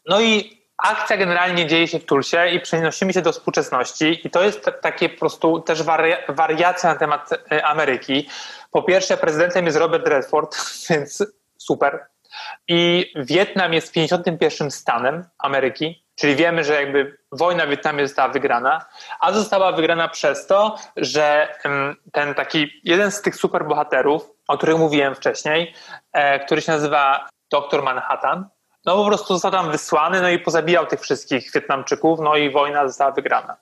No 0.06 0.20
i 0.20 0.62
akcja 0.76 1.16
generalnie 1.16 1.66
dzieje 1.66 1.88
się 1.88 1.98
w 1.98 2.04
Tulsie 2.04 2.48
i 2.52 2.60
przenosimy 2.60 3.12
się 3.12 3.22
do 3.22 3.32
współczesności 3.32 4.20
i 4.26 4.30
to 4.30 4.42
jest 4.42 4.70
takie 4.80 5.08
po 5.08 5.18
prostu 5.18 5.60
też 5.60 5.82
wari 5.82 6.12
wariacja 6.28 6.92
na 6.92 6.98
temat 6.98 7.30
e, 7.52 7.66
Ameryki. 7.66 8.28
Po 8.70 8.82
pierwsze 8.82 9.16
prezydentem 9.16 9.66
jest 9.66 9.78
Robert 9.78 10.08
Redford, 10.08 10.56
więc 10.90 11.24
super. 11.58 12.06
I 12.68 13.12
Wietnam 13.16 13.72
jest 13.72 13.92
51 13.92 14.70
stanem 14.70 15.24
Ameryki, 15.38 16.04
czyli 16.14 16.36
wiemy, 16.36 16.64
że 16.64 16.74
jakby 16.74 17.18
wojna 17.32 17.66
w 17.66 17.68
Wietnamie 17.68 18.06
została 18.06 18.28
wygrana, 18.28 18.84
a 19.20 19.32
została 19.32 19.72
wygrana 19.72 20.08
przez 20.08 20.46
to, 20.46 20.76
że 20.96 21.54
ten 22.12 22.34
taki 22.34 22.80
jeden 22.84 23.10
z 23.10 23.22
tych 23.22 23.36
superbohaterów, 23.36 24.30
o 24.48 24.56
których 24.56 24.78
mówiłem 24.78 25.14
wcześniej, 25.14 25.74
e, 26.12 26.44
który 26.44 26.60
się 26.60 26.72
nazywa 26.72 27.28
Doktor 27.50 27.82
Manhattan, 27.82 28.48
no 28.84 28.96
po 28.96 29.06
prostu 29.06 29.34
został 29.34 29.50
tam 29.50 29.70
wysłany, 29.70 30.20
no 30.20 30.28
i 30.28 30.38
pozabijał 30.38 30.86
tych 30.86 31.00
wszystkich 31.00 31.52
Wietnamczyków, 31.54 32.20
no 32.20 32.36
i 32.36 32.50
wojna 32.50 32.88
została 32.88 33.10
wygrana. 33.10 33.56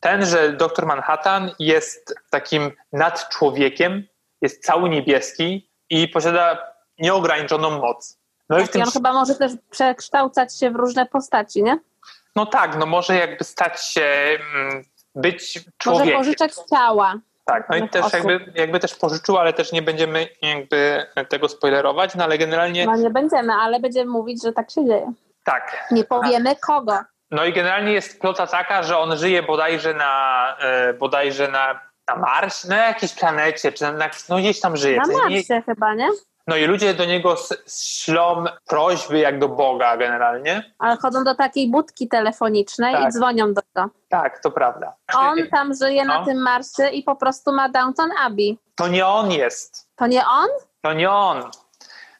Tenże 0.00 0.52
doktor 0.52 0.86
Manhattan 0.86 1.50
jest 1.58 2.14
takim 2.30 2.72
nadczłowiekiem, 2.92 4.06
jest 4.42 4.64
cały 4.64 4.88
niebieski 4.88 5.70
i 5.90 6.08
posiada 6.08 6.75
nieograniczoną 6.98 7.70
moc. 7.70 8.18
No 8.48 8.56
tak, 8.56 8.64
i 8.64 8.68
w 8.68 8.72
tym... 8.72 8.82
on 8.82 8.90
chyba 8.90 9.12
może 9.12 9.34
też 9.34 9.52
przekształcać 9.70 10.58
się 10.58 10.70
w 10.70 10.76
różne 10.76 11.06
postaci, 11.06 11.62
nie? 11.62 11.78
No 12.36 12.46
tak, 12.46 12.76
no 12.78 12.86
może 12.86 13.14
jakby 13.14 13.44
stać 13.44 13.84
się, 13.84 14.38
mm, 14.54 14.84
być 15.14 15.64
człowiekiem. 15.78 16.14
Może 16.14 16.18
pożyczać 16.18 16.52
ciała. 16.70 17.14
Tak, 17.44 17.68
no 17.70 17.76
i 17.76 17.88
też 17.88 18.12
jakby, 18.12 18.52
jakby 18.54 18.80
też 18.80 18.94
pożyczył, 18.94 19.38
ale 19.38 19.52
też 19.52 19.72
nie 19.72 19.82
będziemy 19.82 20.28
jakby 20.42 21.06
tego 21.28 21.48
spoilerować, 21.48 22.14
no 22.14 22.24
ale 22.24 22.38
generalnie... 22.38 22.86
No 22.86 22.96
nie 22.96 23.10
będziemy, 23.10 23.52
ale 23.52 23.80
będziemy 23.80 24.10
mówić, 24.10 24.42
że 24.42 24.52
tak 24.52 24.70
się 24.70 24.86
dzieje. 24.86 25.12
Tak. 25.44 25.86
Nie 25.90 26.04
powiemy 26.04 26.56
kogo. 26.56 26.98
No 27.30 27.44
i 27.44 27.52
generalnie 27.52 27.92
jest 27.92 28.20
plota 28.20 28.46
taka, 28.46 28.82
że 28.82 28.98
on 28.98 29.16
żyje 29.16 29.42
bodajże 29.42 29.94
na, 29.94 30.56
e, 30.60 30.94
bodajże 30.94 31.48
na, 31.48 31.80
na 32.08 32.16
Marsie, 32.16 32.68
na 32.68 32.76
jakiejś 32.76 33.14
planecie, 33.14 33.72
czy 33.72 33.84
na, 33.92 34.10
no 34.28 34.36
gdzieś 34.36 34.60
tam 34.60 34.76
żyje. 34.76 34.96
Na 34.96 35.18
Marsie 35.18 35.54
nie... 35.54 35.62
chyba, 35.62 35.94
nie? 35.94 36.08
No 36.46 36.56
i 36.56 36.64
ludzie 36.64 36.94
do 36.94 37.04
niego 37.04 37.34
ślą 37.68 38.44
prośby 38.66 39.18
jak 39.18 39.38
do 39.38 39.48
Boga 39.48 39.96
generalnie. 39.96 40.72
Ale 40.78 40.96
chodzą 40.96 41.24
do 41.24 41.34
takiej 41.34 41.70
budki 41.70 42.08
telefonicznej 42.08 42.94
tak. 42.94 43.08
i 43.08 43.12
dzwonią 43.12 43.54
do 43.54 43.60
to. 43.74 43.88
Tak, 44.08 44.42
to 44.42 44.50
prawda. 44.50 44.92
On 45.14 45.38
tam 45.52 45.74
żyje 45.74 46.04
no. 46.04 46.18
na 46.18 46.24
tym 46.24 46.42
Marsie 46.42 46.88
i 46.92 47.02
po 47.02 47.16
prostu 47.16 47.52
ma 47.52 47.68
Downton 47.68 48.10
Abbey. 48.20 48.58
To 48.76 48.88
nie 48.88 49.06
on 49.06 49.32
jest. 49.32 49.88
To 49.96 50.06
nie 50.06 50.26
on? 50.26 50.48
To 50.82 50.92
nie 50.92 51.10
on. 51.10 51.50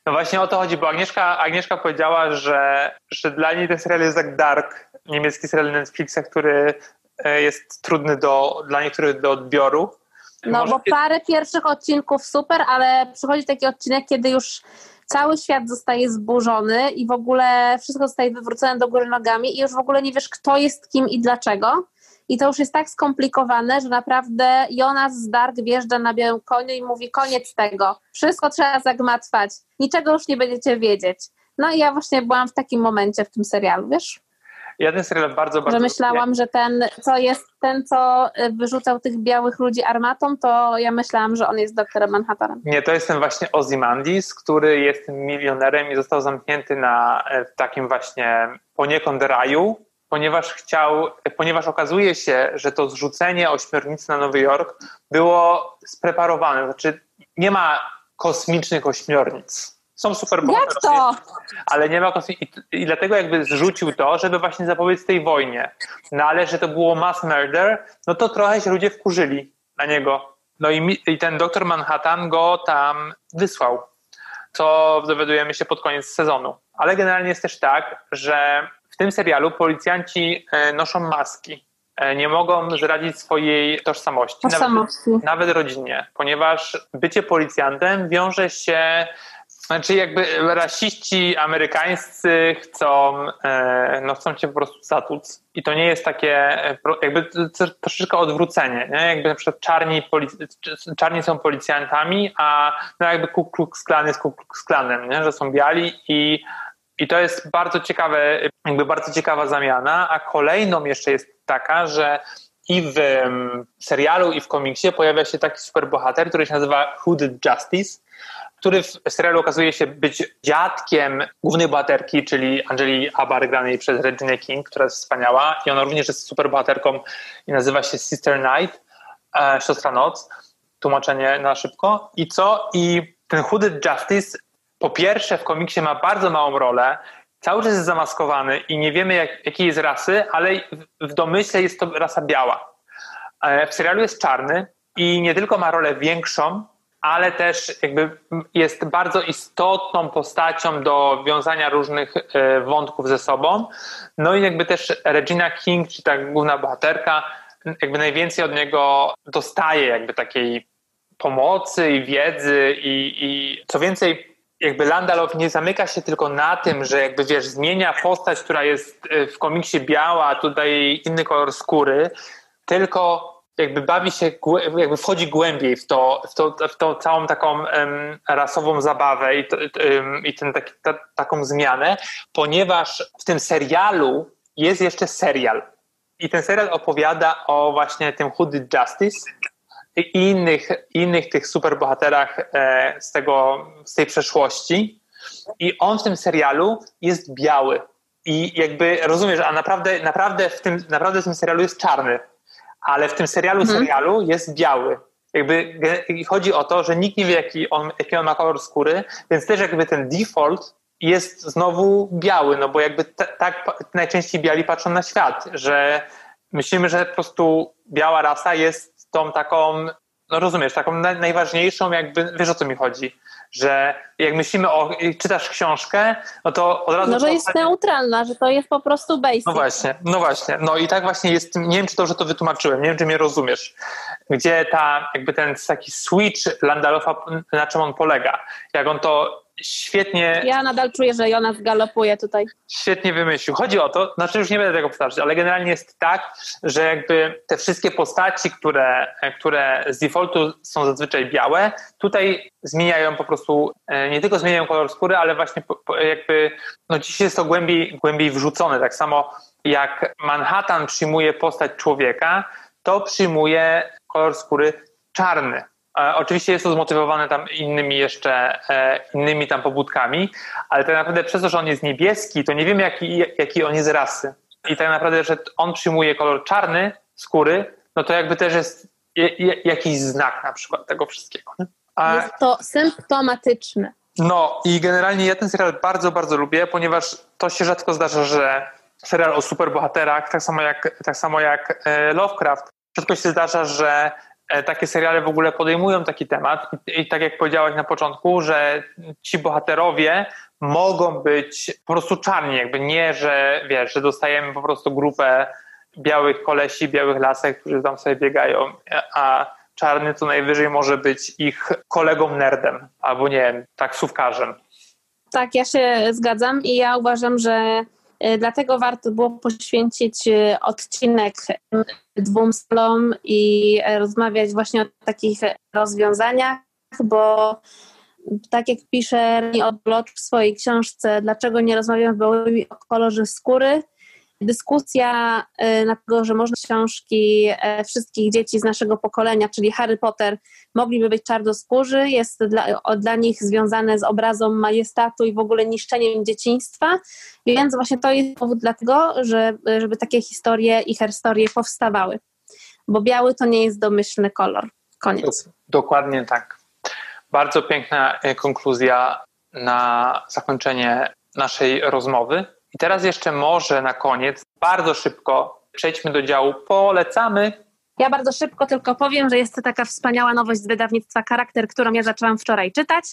No 0.06 0.12
właśnie 0.12 0.40
o 0.40 0.46
to 0.46 0.56
chodzi, 0.56 0.76
bo 0.76 0.88
Agnieszka, 0.88 1.38
Agnieszka 1.38 1.76
powiedziała, 1.76 2.30
że, 2.32 2.90
że 3.10 3.30
dla 3.30 3.52
niej 3.52 3.68
ten 3.68 3.78
serial 3.78 4.00
jest 4.00 4.16
jak 4.16 4.36
Dark, 4.36 4.88
niemiecki 5.06 5.48
serial 5.48 5.72
Netflixa, 5.72 6.18
który 6.30 6.74
e, 7.18 7.42
jest 7.42 7.82
trudny 7.82 8.16
do, 8.16 8.62
dla 8.68 8.82
niektórych 8.82 9.20
do 9.20 9.30
odbioru. 9.30 9.90
No 10.46 10.58
Może- 10.58 10.72
bo 10.72 10.80
parę 10.90 11.20
pierwszych 11.20 11.66
odcinków 11.66 12.24
super, 12.24 12.62
ale 12.68 13.06
przychodzi 13.14 13.44
taki 13.44 13.66
odcinek, 13.66 14.04
kiedy 14.08 14.30
już 14.30 14.62
cały 15.06 15.36
świat 15.36 15.68
zostaje 15.68 16.10
zburzony 16.10 16.90
i 16.90 17.06
w 17.06 17.10
ogóle 17.10 17.78
wszystko 17.82 18.06
zostaje 18.08 18.30
wywrócone 18.30 18.78
do 18.78 18.88
góry 18.88 19.06
nogami 19.06 19.58
i 19.58 19.60
już 19.60 19.72
w 19.72 19.78
ogóle 19.78 20.02
nie 20.02 20.12
wiesz, 20.12 20.28
kto 20.28 20.56
jest 20.56 20.92
kim 20.92 21.08
i 21.08 21.20
dlaczego. 21.20 21.86
I 22.28 22.38
to 22.38 22.46
już 22.46 22.58
jest 22.58 22.72
tak 22.72 22.90
skomplikowane, 22.90 23.80
że 23.80 23.88
naprawdę 23.88 24.66
Jonas 24.70 25.14
z 25.14 25.30
Dark 25.30 25.56
wjeżdża 25.62 25.98
na 25.98 26.14
białym 26.14 26.40
koniu 26.40 26.68
i 26.68 26.82
mówi 26.82 27.10
koniec 27.10 27.54
tego. 27.54 28.00
Wszystko 28.12 28.50
trzeba 28.50 28.80
zagmatwać. 28.80 29.50
Niczego 29.78 30.12
już 30.12 30.28
nie 30.28 30.36
będziecie 30.36 30.78
wiedzieć. 30.78 31.18
No 31.58 31.70
i 31.70 31.78
ja 31.78 31.92
właśnie 31.92 32.22
byłam 32.22 32.48
w 32.48 32.52
takim 32.54 32.80
momencie 32.80 33.24
w 33.24 33.30
tym 33.30 33.44
serialu, 33.44 33.88
wiesz? 33.88 34.20
Ja 34.78 34.92
ten 34.92 35.04
serial 35.04 35.34
bardzo, 35.34 35.62
bardzo 35.62 35.78
Że 35.78 35.82
myślałam, 35.82 36.34
że 36.34 36.46
ten, 36.46 36.84
co 37.02 37.16
jest, 37.16 37.46
ten, 37.60 37.84
co 37.84 38.30
y, 38.38 38.52
wyrzucał 38.52 39.00
tych 39.00 39.18
białych 39.18 39.58
ludzi 39.58 39.82
armatą, 39.82 40.36
to 40.36 40.78
ja 40.78 40.90
myślałam, 40.90 41.36
że 41.36 41.48
on 41.48 41.58
jest 41.58 41.74
doktorem 41.74 42.10
Manhattanem. 42.10 42.60
Nie, 42.64 42.82
to 42.82 42.92
jest 42.92 43.08
ten 43.08 43.18
właśnie 43.18 43.52
Ozymandias, 43.52 44.34
który 44.34 44.80
jest 44.80 45.08
milionerem 45.08 45.92
i 45.92 45.96
został 45.96 46.20
zamknięty 46.20 46.76
na 46.76 47.24
e, 47.30 47.44
w 47.44 47.54
takim 47.54 47.88
właśnie 47.88 48.48
poniekąd 48.74 49.22
raju, 49.22 49.76
ponieważ 50.08 50.52
chciał, 50.52 51.10
ponieważ 51.36 51.68
okazuje 51.68 52.14
się, 52.14 52.50
że 52.54 52.72
to 52.72 52.90
zrzucenie 52.90 53.50
ośmiornicy 53.50 54.08
na 54.08 54.18
Nowy 54.18 54.40
Jork 54.40 54.78
było 55.10 55.78
spreparowane. 55.86 56.64
Znaczy, 56.64 57.00
nie 57.36 57.50
ma 57.50 57.80
kosmicznych 58.16 58.86
ośmiornic. 58.86 59.75
Są 59.96 60.14
super 60.14 60.42
Jak 60.52 60.74
to? 60.82 61.14
ale 61.66 61.88
nie 61.88 62.00
ma 62.00 62.12
kosmicznych. 62.12 62.50
I, 62.72 62.86
dlatego 62.86 63.16
jakby 63.16 63.44
zrzucił 63.44 63.92
to, 63.92 64.18
żeby 64.18 64.38
właśnie 64.38 64.66
zapobiec 64.66 65.06
tej 65.06 65.24
wojnie. 65.24 65.70
No 66.12 66.24
ale 66.24 66.46
że 66.46 66.58
to 66.58 66.68
było 66.68 66.94
mass 66.94 67.22
murder, 67.22 67.84
no 68.06 68.14
to 68.14 68.28
trochę 68.28 68.60
się 68.60 68.70
ludzie 68.70 68.90
wkurzyli 68.90 69.52
na 69.78 69.86
niego. 69.86 70.36
No 70.60 70.70
i, 70.70 70.80
mi, 70.80 70.98
i 71.06 71.18
ten 71.18 71.38
doktor 71.38 71.64
Manhattan 71.64 72.28
go 72.28 72.58
tam 72.66 73.14
wysłał, 73.34 73.82
co 74.52 75.02
dowiadujemy 75.06 75.54
się 75.54 75.64
pod 75.64 75.80
koniec 75.82 76.06
sezonu. 76.06 76.56
Ale 76.74 76.96
generalnie 76.96 77.28
jest 77.28 77.42
też 77.42 77.58
tak, 77.58 78.04
że 78.12 78.68
w 78.90 78.96
tym 78.96 79.12
serialu 79.12 79.50
policjanci 79.50 80.46
e, 80.52 80.72
noszą 80.72 81.00
maski. 81.00 81.66
E, 81.96 82.14
Nie 82.16 82.28
mogą 82.28 82.70
zdradzić 82.76 83.18
swojej 83.18 83.80
tożsamości. 83.80 84.38
Nawet, 84.44 84.58
Tożsamości. 84.58 85.10
nawet 85.22 85.50
rodzinnie, 85.50 86.06
ponieważ 86.14 86.86
bycie 86.94 87.22
policjantem 87.22 88.08
wiąże 88.08 88.50
się 88.50 89.06
znaczy 89.66 89.94
jakby 89.94 90.24
rasiści 90.54 91.36
amerykańscy 91.36 92.56
chcą, 92.62 93.18
e, 93.44 94.00
no 94.04 94.14
chcą 94.14 94.34
cię 94.34 94.48
po 94.48 94.54
prostu 94.54 94.82
zatłuc. 94.82 95.44
I 95.54 95.62
to 95.62 95.74
nie 95.74 95.86
jest 95.86 96.04
takie 96.04 96.36
e, 96.70 96.78
jakby 97.02 97.26
troszeczkę 97.80 98.18
odwrócenie, 98.18 98.88
nie? 98.92 99.06
Jakby 99.06 99.28
na 99.28 99.34
przykład 99.34 99.60
czarni, 99.60 100.02
czarni 100.96 101.22
są 101.22 101.38
policjantami, 101.38 102.32
a 102.38 102.72
no 103.00 103.06
jakby 103.06 103.28
Ku 103.28 103.44
Klux 103.44 103.82
Klan 103.82 104.06
jest 104.06 104.20
Ku 104.20 104.32
Klux 104.32 104.64
Klanem, 104.64 105.08
nie? 105.08 105.24
Że 105.24 105.32
są 105.32 105.52
biali 105.52 105.92
i 106.08 106.44
i 106.98 107.06
to 107.06 107.18
jest 107.18 107.50
bardzo 107.50 107.80
ciekawe, 107.80 108.40
jakby 108.66 108.84
bardzo 108.84 109.12
ciekawa 109.12 109.46
zamiana, 109.46 110.08
a 110.08 110.20
kolejną 110.20 110.84
jeszcze 110.84 111.10
jest 111.10 111.28
taka, 111.46 111.86
że 111.86 112.20
i 112.68 112.82
w 112.82 112.96
serialu, 113.80 114.32
i 114.32 114.40
w 114.40 114.48
komiksie 114.48 114.92
pojawia 114.92 115.24
się 115.24 115.38
taki 115.38 115.58
superbohater, 115.58 116.28
który 116.28 116.46
się 116.46 116.54
nazywa 116.54 116.96
Hooded 116.96 117.32
Justice, 117.44 117.98
który 118.66 118.82
w 118.82 119.00
serialu 119.08 119.40
okazuje 119.40 119.72
się 119.72 119.86
być 119.86 120.22
dziadkiem 120.44 121.22
głównej 121.42 121.68
bohaterki, 121.68 122.24
czyli 122.24 122.66
Angeli 122.66 123.10
Abar, 123.14 123.48
granej 123.48 123.78
przez 123.78 124.00
Regina 124.00 124.36
King, 124.36 124.70
która 124.70 124.84
jest 124.84 124.96
wspaniała 124.96 125.56
i 125.66 125.70
ona 125.70 125.84
również 125.84 126.08
jest 126.08 126.26
superbohaterką 126.28 127.00
i 127.46 127.52
nazywa 127.52 127.82
się 127.82 127.98
Sister 127.98 128.38
Night, 128.40 128.82
e, 129.36 129.58
Siostra 129.60 129.90
Noc, 129.92 130.28
tłumaczenie 130.80 131.38
na 131.38 131.54
szybko. 131.54 132.10
I 132.16 132.26
co? 132.28 132.70
I 132.74 133.14
ten 133.28 133.42
Hooded 133.42 133.84
Justice 133.84 134.38
po 134.78 134.90
pierwsze 134.90 135.38
w 135.38 135.44
komiksie 135.44 135.82
ma 135.82 135.94
bardzo 135.94 136.30
małą 136.30 136.58
rolę, 136.58 136.98
cały 137.40 137.62
czas 137.62 137.72
jest 137.72 137.84
zamaskowany 137.84 138.58
i 138.58 138.78
nie 138.78 138.92
wiemy 138.92 139.14
jak, 139.14 139.46
jakiej 139.46 139.66
jest 139.66 139.78
rasy, 139.78 140.24
ale 140.32 140.50
w- 141.00 141.08
w 141.10 141.14
domyśle 141.14 141.62
jest 141.62 141.80
to 141.80 141.90
rasa 141.98 142.20
biała. 142.22 142.72
E, 143.42 143.66
W 143.66 143.74
serialu 143.74 144.00
jest 144.00 144.20
czarny 144.22 144.66
i 144.96 145.20
nie 145.20 145.34
tylko 145.34 145.58
ma 145.58 145.70
rolę 145.70 145.94
większą, 145.94 146.64
ale 147.06 147.32
też 147.32 147.82
jakby 147.82 148.10
jest 148.54 148.84
bardzo 148.84 149.22
istotną 149.22 150.08
postacią 150.08 150.82
do 150.82 151.24
wiązania 151.26 151.68
różnych 151.68 152.14
e, 152.16 152.60
wątków 152.60 153.08
ze 153.08 153.18
sobą. 153.18 153.66
No 154.18 154.34
i 154.34 154.42
jakby 154.42 154.66
też 154.66 155.02
Regina 155.04 155.50
King, 155.50 155.88
czy 155.88 156.02
ta 156.02 156.18
główna 156.18 156.58
bohaterka, 156.58 157.22
jakby 157.82 157.98
najwięcej 157.98 158.44
od 158.44 158.54
niego 158.54 159.14
dostaje 159.26 159.86
jakby 159.86 160.14
takiej 160.14 160.66
pomocy 161.18 161.90
i 161.90 162.04
wiedzy 162.04 162.76
i, 162.78 163.14
i 163.24 163.62
co 163.66 163.78
więcej, 163.78 164.36
jakby 164.60 164.84
Landalow 164.84 165.34
nie 165.34 165.50
zamyka 165.50 165.86
się 165.86 166.02
tylko 166.02 166.28
na 166.28 166.56
tym, 166.56 166.84
że 166.84 167.02
jakby 167.02 167.24
wiesz, 167.24 167.44
zmienia 167.44 167.94
postać, 168.02 168.40
która 168.40 168.64
jest 168.64 169.08
e, 169.10 169.26
w 169.26 169.38
komiksie 169.38 169.80
biała, 169.80 170.34
tutaj 170.34 171.00
inny 171.06 171.24
kolor 171.24 171.52
skóry, 171.52 172.10
tylko 172.64 173.35
jakby 173.58 173.82
bawi 173.82 174.10
się, 174.10 174.32
jakby 174.76 174.96
wchodzi 174.96 175.28
głębiej 175.28 175.76
w 175.76 175.86
to, 175.86 176.22
w 176.30 176.34
to, 176.34 176.56
w 176.68 176.76
to 176.76 176.94
całą 176.94 177.26
taką 177.26 177.66
em, 177.66 178.18
rasową 178.28 178.80
zabawę 178.80 179.36
i, 179.36 179.48
to, 179.48 179.56
em, 179.60 180.26
i 180.26 180.34
ten, 180.34 180.52
taki, 180.52 180.72
ta, 180.82 180.98
taką 181.14 181.44
zmianę, 181.44 181.96
ponieważ 182.32 183.12
w 183.20 183.24
tym 183.24 183.40
serialu 183.40 184.30
jest 184.56 184.80
jeszcze 184.80 185.06
serial. 185.06 185.62
I 186.18 186.28
ten 186.28 186.42
serial 186.42 186.68
opowiada 186.72 187.44
o 187.46 187.72
właśnie 187.72 188.12
tym 188.12 188.30
Hooded 188.30 188.74
Justice 188.74 189.30
i 189.96 190.30
innych, 190.30 190.68
innych 190.94 191.28
tych 191.28 191.46
superbohaterach 191.46 192.38
e, 192.38 192.96
z, 193.00 193.12
tego, 193.12 193.66
z 193.84 193.94
tej 193.94 194.06
przeszłości. 194.06 195.00
I 195.58 195.78
on 195.78 195.98
w 195.98 196.02
tym 196.02 196.16
serialu 196.16 196.78
jest 197.00 197.34
biały. 197.34 197.80
I 198.24 198.60
jakby 198.60 198.98
rozumiesz, 199.02 199.40
a 199.40 199.52
naprawdę, 199.52 200.02
naprawdę, 200.02 200.50
w 200.50 200.60
tym, 200.60 200.84
naprawdę 200.88 201.20
w 201.20 201.24
tym 201.24 201.34
serialu 201.34 201.62
jest 201.62 201.80
czarny. 201.80 202.18
Ale 202.86 203.08
w 203.08 203.14
tym 203.14 203.26
serialu 203.26 203.66
serialu 203.66 204.22
jest 204.22 204.54
biały. 204.54 204.98
Jakby 205.34 205.80
chodzi 206.28 206.52
o 206.52 206.64
to, 206.64 206.84
że 206.84 206.96
nikt 206.96 207.16
nie 207.16 207.24
wie, 207.24 207.34
jaki 207.34 207.70
on, 207.70 207.92
jaki 207.98 208.16
on 208.16 208.24
ma 208.24 208.34
kolor 208.34 208.60
skóry, 208.60 209.04
więc 209.30 209.46
też 209.46 209.60
jakby 209.60 209.86
ten 209.86 210.08
default 210.08 210.74
jest 211.00 211.42
znowu 211.42 212.08
biały, 212.12 212.56
no 212.56 212.68
bo 212.68 212.80
jakby 212.80 213.04
ta, 213.04 213.24
tak 213.24 213.84
najczęściej 213.94 214.40
biali 214.40 214.64
patrzą 214.64 214.90
na 214.90 215.02
świat, 215.02 215.48
że 215.52 216.02
myślimy, 216.52 216.88
że 216.88 217.06
po 217.06 217.14
prostu 217.14 217.74
biała 217.92 218.22
rasa 218.22 218.54
jest 218.54 219.10
tą 219.10 219.32
taką, 219.32 219.86
no 220.30 220.40
rozumiesz, 220.40 220.72
taką 220.72 220.92
naj, 220.92 221.20
najważniejszą 221.20 221.92
jakby, 221.92 222.32
wiesz 222.38 222.48
o 222.48 222.54
co 222.54 222.64
mi 222.64 222.76
chodzi, 222.76 223.16
że 223.52 223.94
jak 224.18 224.34
myślimy 224.34 224.70
o, 224.70 224.96
czytasz 225.18 225.48
książkę, 225.48 226.16
no 226.44 226.52
to 226.52 226.84
od 226.84 226.96
razu... 226.96 227.12
No, 227.12 227.18
że 227.18 227.32
jest 227.32 227.54
neutralna, 227.54 228.24
że 228.24 228.34
to 228.34 228.48
jest 228.48 228.68
po 228.68 228.80
prostu 228.80 229.18
basic. 229.18 229.46
no 229.46 229.52
właśnie, 229.52 229.94
no 230.04 230.18
właśnie. 230.18 230.58
No 230.60 230.76
i 230.76 230.88
tak 230.88 231.02
właśnie 231.02 231.32
jest, 231.32 231.56
nie 231.56 231.76
wiem 231.76 231.86
czy 231.86 231.96
dobrze 231.96 232.14
to 232.14 232.24
wytłumaczyłem, 232.24 232.82
nie 232.82 232.88
wiem 232.88 232.98
czy 232.98 233.06
mnie 233.06 233.18
rozumiesz, 233.18 233.74
gdzie 234.30 234.66
ta, 234.70 235.10
jakby 235.14 235.32
ten 235.32 235.54
taki 235.66 235.90
switch 235.90 236.62
Landalofa, 236.62 237.14
na 237.52 237.66
czym 237.66 237.80
on 237.80 237.94
polega, 237.94 238.44
jak 238.74 238.86
on 238.86 238.98
to 238.98 239.45
świetnie, 239.62 240.42
Ja 240.44 240.62
nadal 240.62 240.92
czuję, 240.92 241.14
że 241.14 241.28
Jonas 241.28 241.62
galopuje 241.62 242.16
tutaj. 242.16 242.46
świetnie 242.70 243.12
wymyślił. 243.12 243.56
Chodzi 243.56 243.78
o 243.78 243.88
to, 243.88 244.14
znaczy 244.14 244.38
już 244.38 244.50
nie 244.50 244.58
będę 244.58 244.72
tego 244.74 244.88
powtarzać, 244.88 245.18
ale 245.18 245.34
generalnie 245.34 245.70
jest 245.70 245.98
tak, 245.98 246.32
że 246.62 246.82
jakby 246.82 247.42
te 247.48 247.56
wszystkie 247.56 247.90
postaci, 247.90 248.50
które, 248.50 249.14
które 249.38 249.84
z 249.88 249.98
defaultu 249.98 250.52
są 250.62 250.84
zazwyczaj 250.84 251.30
białe, 251.30 251.72
tutaj 251.98 252.50
zmieniają 252.62 253.16
po 253.16 253.24
prostu, 253.24 253.72
e, 253.86 254.10
nie 254.10 254.20
tylko 254.20 254.38
zmieniają 254.38 254.66
kolor 254.66 254.88
skóry, 254.88 255.16
ale 255.16 255.34
właśnie 255.34 255.62
jakby, 256.02 256.50
no 256.90 256.98
dziś 256.98 257.20
jest 257.20 257.36
to 257.36 257.44
głębiej, 257.44 257.98
głębiej 258.02 258.30
wrzucone. 258.30 258.80
Tak 258.80 258.94
samo 258.94 259.30
jak 259.64 260.14
Manhattan 260.20 260.86
przyjmuje 260.86 261.32
postać 261.32 261.72
człowieka, 261.76 262.50
to 262.82 263.00
przyjmuje 263.00 263.92
kolor 264.06 264.34
skóry 264.34 264.72
czarny. 265.12 265.64
Oczywiście 265.96 266.52
jest 266.52 266.64
to 266.64 266.72
zmotywowane 266.72 267.28
tam 267.28 267.48
innymi 267.50 267.98
jeszcze, 267.98 268.58
e, 268.70 269.00
innymi 269.14 269.46
tam 269.46 269.62
pobudkami, 269.62 270.30
ale 270.68 270.84
tak 270.84 270.94
naprawdę 270.94 271.24
przez 271.24 271.42
to, 271.42 271.48
że 271.48 271.58
on 271.58 271.66
jest 271.66 271.82
niebieski, 271.82 272.44
to 272.44 272.52
nie 272.52 272.64
wiemy 272.64 272.82
jaki, 272.82 273.18
jaki 273.38 273.64
on 273.64 273.74
jest 273.74 273.88
rasy. 273.90 274.34
I 274.68 274.76
tak 274.76 274.88
naprawdę, 274.88 275.24
że 275.24 275.36
on 275.56 275.72
przyjmuje 275.72 276.14
kolor 276.14 276.44
czarny 276.44 276.92
skóry, 277.14 277.74
no 277.96 278.04
to 278.04 278.12
jakby 278.12 278.36
też 278.36 278.54
jest 278.54 278.88
je- 279.16 279.28
je- 279.28 279.60
jakiś 279.64 279.98
znak 280.00 280.40
na 280.44 280.52
przykład 280.52 280.86
tego 280.86 281.06
wszystkiego. 281.06 281.52
A, 281.94 282.14
Jest 282.16 282.34
to 282.40 282.58
symptomatyczne. 282.62 283.92
no 284.18 284.60
i 284.64 284.80
generalnie 284.80 285.26
ja 285.26 285.34
ten 285.34 285.48
serial 285.50 285.72
bardzo, 285.82 286.12
bardzo 286.12 286.36
lubię, 286.36 286.66
ponieważ 286.66 287.16
to 287.38 287.48
się 287.50 287.64
rzadko 287.64 287.94
zdarza, 287.94 288.24
że 288.24 288.70
serial 289.04 289.32
o 289.32 289.42
superbohaterach, 289.42 290.28
tak 290.30 290.42
samo 290.42 290.62
jak, 290.62 290.96
tak 291.04 291.16
samo 291.16 291.40
jak 291.40 291.82
e, 291.84 292.12
Lovecraft, 292.12 292.68
rzadko 292.98 293.16
się 293.16 293.28
zdarza, 293.28 293.64
że 293.64 294.12
takie 294.66 294.86
seriale 294.86 295.20
w 295.22 295.28
ogóle 295.28 295.52
podejmują 295.52 296.04
taki 296.04 296.26
temat 296.26 296.70
i, 296.86 297.00
i 297.00 297.06
tak 297.08 297.22
jak 297.22 297.38
powiedziałaś 297.38 297.74
na 297.76 297.84
początku, 297.84 298.40
że 298.40 298.82
ci 299.22 299.38
bohaterowie 299.38 300.26
mogą 300.60 301.12
być 301.12 301.72
po 301.86 301.92
prostu 301.92 302.16
czarni, 302.16 302.56
jakby 302.56 302.80
nie, 302.80 303.14
że 303.14 303.60
wiesz, 303.68 303.92
że 303.92 304.00
dostajemy 304.00 304.54
po 304.54 304.62
prostu 304.62 304.94
grupę 304.94 305.46
białych 305.98 306.42
kolesi, 306.42 306.88
białych 306.88 307.20
lasek, 307.20 307.60
którzy 307.60 307.82
tam 307.82 307.98
sobie 307.98 308.16
biegają, 308.16 308.72
a 309.14 309.54
czarny 309.74 310.14
to 310.14 310.26
najwyżej 310.26 310.70
może 310.70 310.98
być 310.98 311.32
ich 311.38 311.72
kolegą 311.88 312.36
nerdem, 312.36 312.88
albo 313.00 313.28
nie 313.28 313.38
wiem, 313.38 313.64
taksówkarzem. 313.76 314.54
Tak, 315.32 315.54
ja 315.54 315.64
się 315.64 316.08
zgadzam 316.10 316.62
i 316.62 316.76
ja 316.76 316.96
uważam, 316.96 317.38
że 317.38 317.84
dlatego 318.38 318.78
warto 318.78 319.10
było 319.10 319.30
poświęcić 319.30 320.28
y, 320.28 320.56
odcinek 320.60 321.34
dwóm 322.16 322.52
stolom 322.52 323.14
i 323.24 323.80
rozmawiać 323.98 324.52
właśnie 324.52 324.82
o 324.82 324.86
takich 325.04 325.38
rozwiązaniach, 325.74 326.58
bo 327.04 327.56
tak 328.50 328.68
jak 328.68 328.78
pisze 328.90 329.52
Odblocz 329.64 330.12
w 330.12 330.20
swojej 330.20 330.56
książce 330.56 331.22
Dlaczego 331.22 331.60
nie 331.60 331.76
rozmawiam 331.76 332.18
o 332.70 332.76
kolorze 332.88 333.26
skóry, 333.26 333.82
dyskusja 334.40 335.40
y, 335.62 335.84
na 335.84 335.96
tego, 335.96 336.24
że 336.24 336.34
można 336.34 336.54
książki 336.64 337.48
e, 337.62 337.84
wszystkich 337.84 338.32
dzieci 338.32 338.60
z 338.60 338.64
naszego 338.64 338.96
pokolenia, 338.96 339.48
czyli 339.48 339.72
Harry 339.72 339.96
Potter, 339.96 340.38
mogliby 340.74 341.08
być 341.08 341.22
czarnoskórzy, 341.22 342.08
jest 342.08 342.44
dla, 342.44 342.80
dla 342.96 343.16
nich 343.16 343.42
związane 343.42 343.98
z 343.98 344.02
obrazem 344.02 344.58
majestatu 344.58 345.24
i 345.24 345.34
w 345.34 345.38
ogóle 345.38 345.66
niszczeniem 345.66 346.24
dzieciństwa, 346.24 346.98
więc 347.46 347.74
właśnie 347.74 347.98
to 347.98 348.10
jest 348.10 348.38
powód 348.38 348.58
dlatego, 348.58 349.14
że, 349.24 349.58
żeby 349.78 349.96
takie 349.96 350.22
historie 350.22 350.80
i 350.80 350.96
herstorie 350.96 351.48
powstawały, 351.54 352.18
bo 352.88 353.00
biały 353.00 353.34
to 353.34 353.46
nie 353.46 353.64
jest 353.64 353.78
domyślny 353.78 354.30
kolor. 354.30 354.68
Koniec. 354.98 355.48
Dokładnie 355.68 356.24
tak. 356.24 356.58
Bardzo 357.30 357.62
piękna 357.62 358.18
e, 358.22 358.34
konkluzja 358.34 359.24
na 359.52 360.22
zakończenie 360.28 361.14
naszej 361.36 361.80
rozmowy. 361.80 362.55
I 362.76 362.78
teraz 362.78 363.04
jeszcze 363.04 363.32
może 363.32 363.82
na 363.82 363.94
koniec, 363.94 364.42
bardzo 364.60 364.94
szybko 364.94 365.62
przejdźmy 365.72 366.12
do 366.12 366.22
działu. 366.22 366.54
Polecamy. 366.68 367.52
Ja 367.98 368.10
bardzo 368.10 368.32
szybko 368.32 368.66
tylko 368.66 368.94
powiem, 368.94 369.30
że 369.30 369.38
jest 369.38 369.54
to 369.54 369.62
taka 369.62 369.84
wspaniała 369.84 370.34
nowość 370.34 370.60
z 370.60 370.66
wydawnictwa 370.66 371.22
Charakter, 371.28 371.68
którą 371.68 371.92
ja 371.92 372.02
zaczęłam 372.02 372.38
wczoraj 372.38 372.72
czytać. 372.72 373.04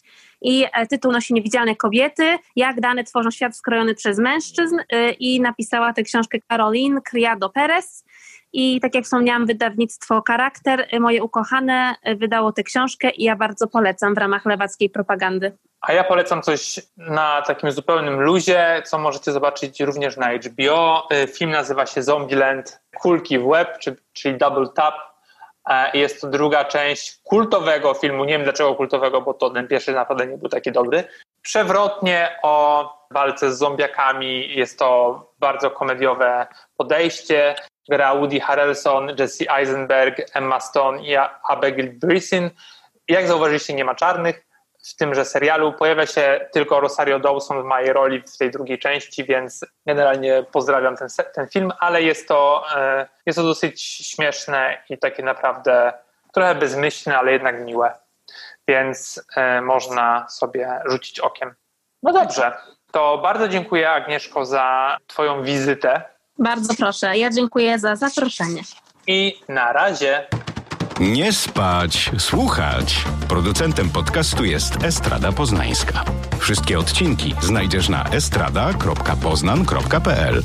I 0.41 0.65
e, 0.73 0.87
tytuł 0.87 1.11
nosi 1.11 1.33
Niewidzialne 1.33 1.75
kobiety, 1.75 2.37
jak 2.55 2.81
dane 2.81 3.03
tworzą 3.03 3.31
świat 3.31 3.57
skrojony 3.57 3.95
przez 3.95 4.19
mężczyzn? 4.19 4.79
E, 4.89 5.11
i 5.11 5.41
napisała 5.41 5.93
tę 5.93 6.03
książkę 6.03 6.37
Caroline 6.49 7.01
Criado 7.01 7.49
Perez 7.49 8.05
i 8.53 8.79
tak 8.81 8.95
jak 8.95 9.03
wspomniałam, 9.03 9.45
wydawnictwo 9.45 10.23
Charakter, 10.27 10.87
e, 10.91 10.99
moje 10.99 11.23
ukochane, 11.23 11.95
wydało 12.15 12.51
tę 12.51 12.63
książkę 12.63 13.09
i 13.09 13.23
ja 13.23 13.35
bardzo 13.35 13.67
polecam 13.67 14.15
w 14.15 14.17
ramach 14.17 14.45
lewackiej 14.45 14.89
propagandy. 14.89 15.57
A 15.83 15.93
ja 15.93 16.03
polecam 16.03 16.41
coś 16.41 16.79
na 16.97 17.41
takim 17.41 17.71
zupełnym 17.71 18.21
luzie, 18.21 18.81
co 18.85 18.97
możecie 18.97 19.31
zobaczyć 19.31 19.79
również 19.79 20.17
na 20.17 20.33
HBO. 20.33 21.07
Y, 21.23 21.27
film 21.27 21.51
nazywa 21.51 21.85
się 21.85 22.03
Zombieland 22.03 22.81
Kulki 23.01 23.39
w 23.39 23.47
Web, 23.47 23.77
czyli 24.13 24.37
Double 24.37 24.67
Tap. 24.75 24.95
E, 25.69 25.97
jest 25.97 26.21
to 26.21 26.27
druga 26.27 26.65
część 26.65 27.19
kultowego 27.23 27.93
filmu. 27.93 28.25
Nie 28.25 28.33
wiem 28.33 28.43
dlaczego 28.43 28.75
kultowego, 28.75 29.21
bo 29.21 29.33
to 29.33 29.49
ten 29.49 29.67
pierwszy 29.67 29.93
naprawdę 29.93 30.27
nie 30.27 30.37
był 30.37 30.49
taki 30.49 30.71
dobry. 30.71 31.03
Przewrotnie 31.41 32.39
o 32.43 32.89
walce 33.11 33.53
z 33.53 33.57
zombiakami. 33.57 34.55
Jest 34.55 34.79
to 34.79 35.19
bardzo 35.39 35.71
komediowe 35.71 36.47
podejście. 36.77 37.55
Gra 37.89 38.15
Woody 38.15 38.39
Harrelson, 38.39 39.11
Jesse 39.19 39.45
Eisenberg, 39.57 40.17
Emma 40.33 40.59
Stone 40.59 41.03
i 41.03 41.15
Abigail 41.49 41.99
Breslin. 41.99 42.49
Jak 43.07 43.27
zauważyliście, 43.27 43.73
nie 43.73 43.85
ma 43.85 43.95
czarnych 43.95 44.45
w 44.83 44.95
tymże 44.95 45.25
serialu. 45.25 45.73
Pojawia 45.73 46.05
się 46.05 46.49
tylko 46.51 46.79
Rosario 46.79 47.19
Dawson 47.19 47.61
w 47.61 47.65
mojej 47.65 47.93
roli 47.93 48.21
w 48.21 48.37
tej 48.37 48.51
drugiej 48.51 48.79
części, 48.79 49.25
więc 49.25 49.65
generalnie 49.85 50.45
pozdrawiam 50.51 50.97
ten, 50.97 51.07
ten 51.35 51.47
film, 51.47 51.71
ale 51.79 52.01
jest 52.01 52.27
to, 52.27 52.65
e, 52.75 53.07
jest 53.25 53.37
to 53.37 53.43
dosyć 53.43 53.83
śmieszne 53.83 54.83
i 54.89 54.97
takie 54.97 55.23
naprawdę 55.23 55.93
trochę 56.33 56.55
bezmyślne, 56.55 57.17
ale 57.17 57.31
jednak 57.31 57.65
miłe. 57.65 57.93
Więc 58.67 59.25
e, 59.35 59.61
można 59.61 60.29
sobie 60.29 60.81
rzucić 60.85 61.19
okiem. 61.19 61.55
No 62.03 62.13
dobrze, 62.13 62.57
to 62.91 63.17
bardzo 63.17 63.47
dziękuję 63.47 63.91
Agnieszko 63.91 64.45
za 64.45 64.97
Twoją 65.07 65.43
wizytę. 65.43 66.12
Bardzo 66.39 66.73
proszę, 66.73 67.17
ja 67.17 67.29
dziękuję 67.29 67.79
za 67.79 67.95
zaproszenie. 67.95 68.61
I 69.07 69.35
na 69.49 69.73
razie. 69.73 70.27
Nie 70.99 71.33
spać, 71.33 72.11
słuchać. 72.17 73.03
Producentem 73.27 73.89
podcastu 73.89 74.45
jest 74.45 74.83
Estrada 74.83 75.31
Poznańska. 75.31 76.03
Wszystkie 76.39 76.79
odcinki 76.79 77.35
znajdziesz 77.41 77.89
na 77.89 78.03
estrada.poznan.pl. 78.03 80.43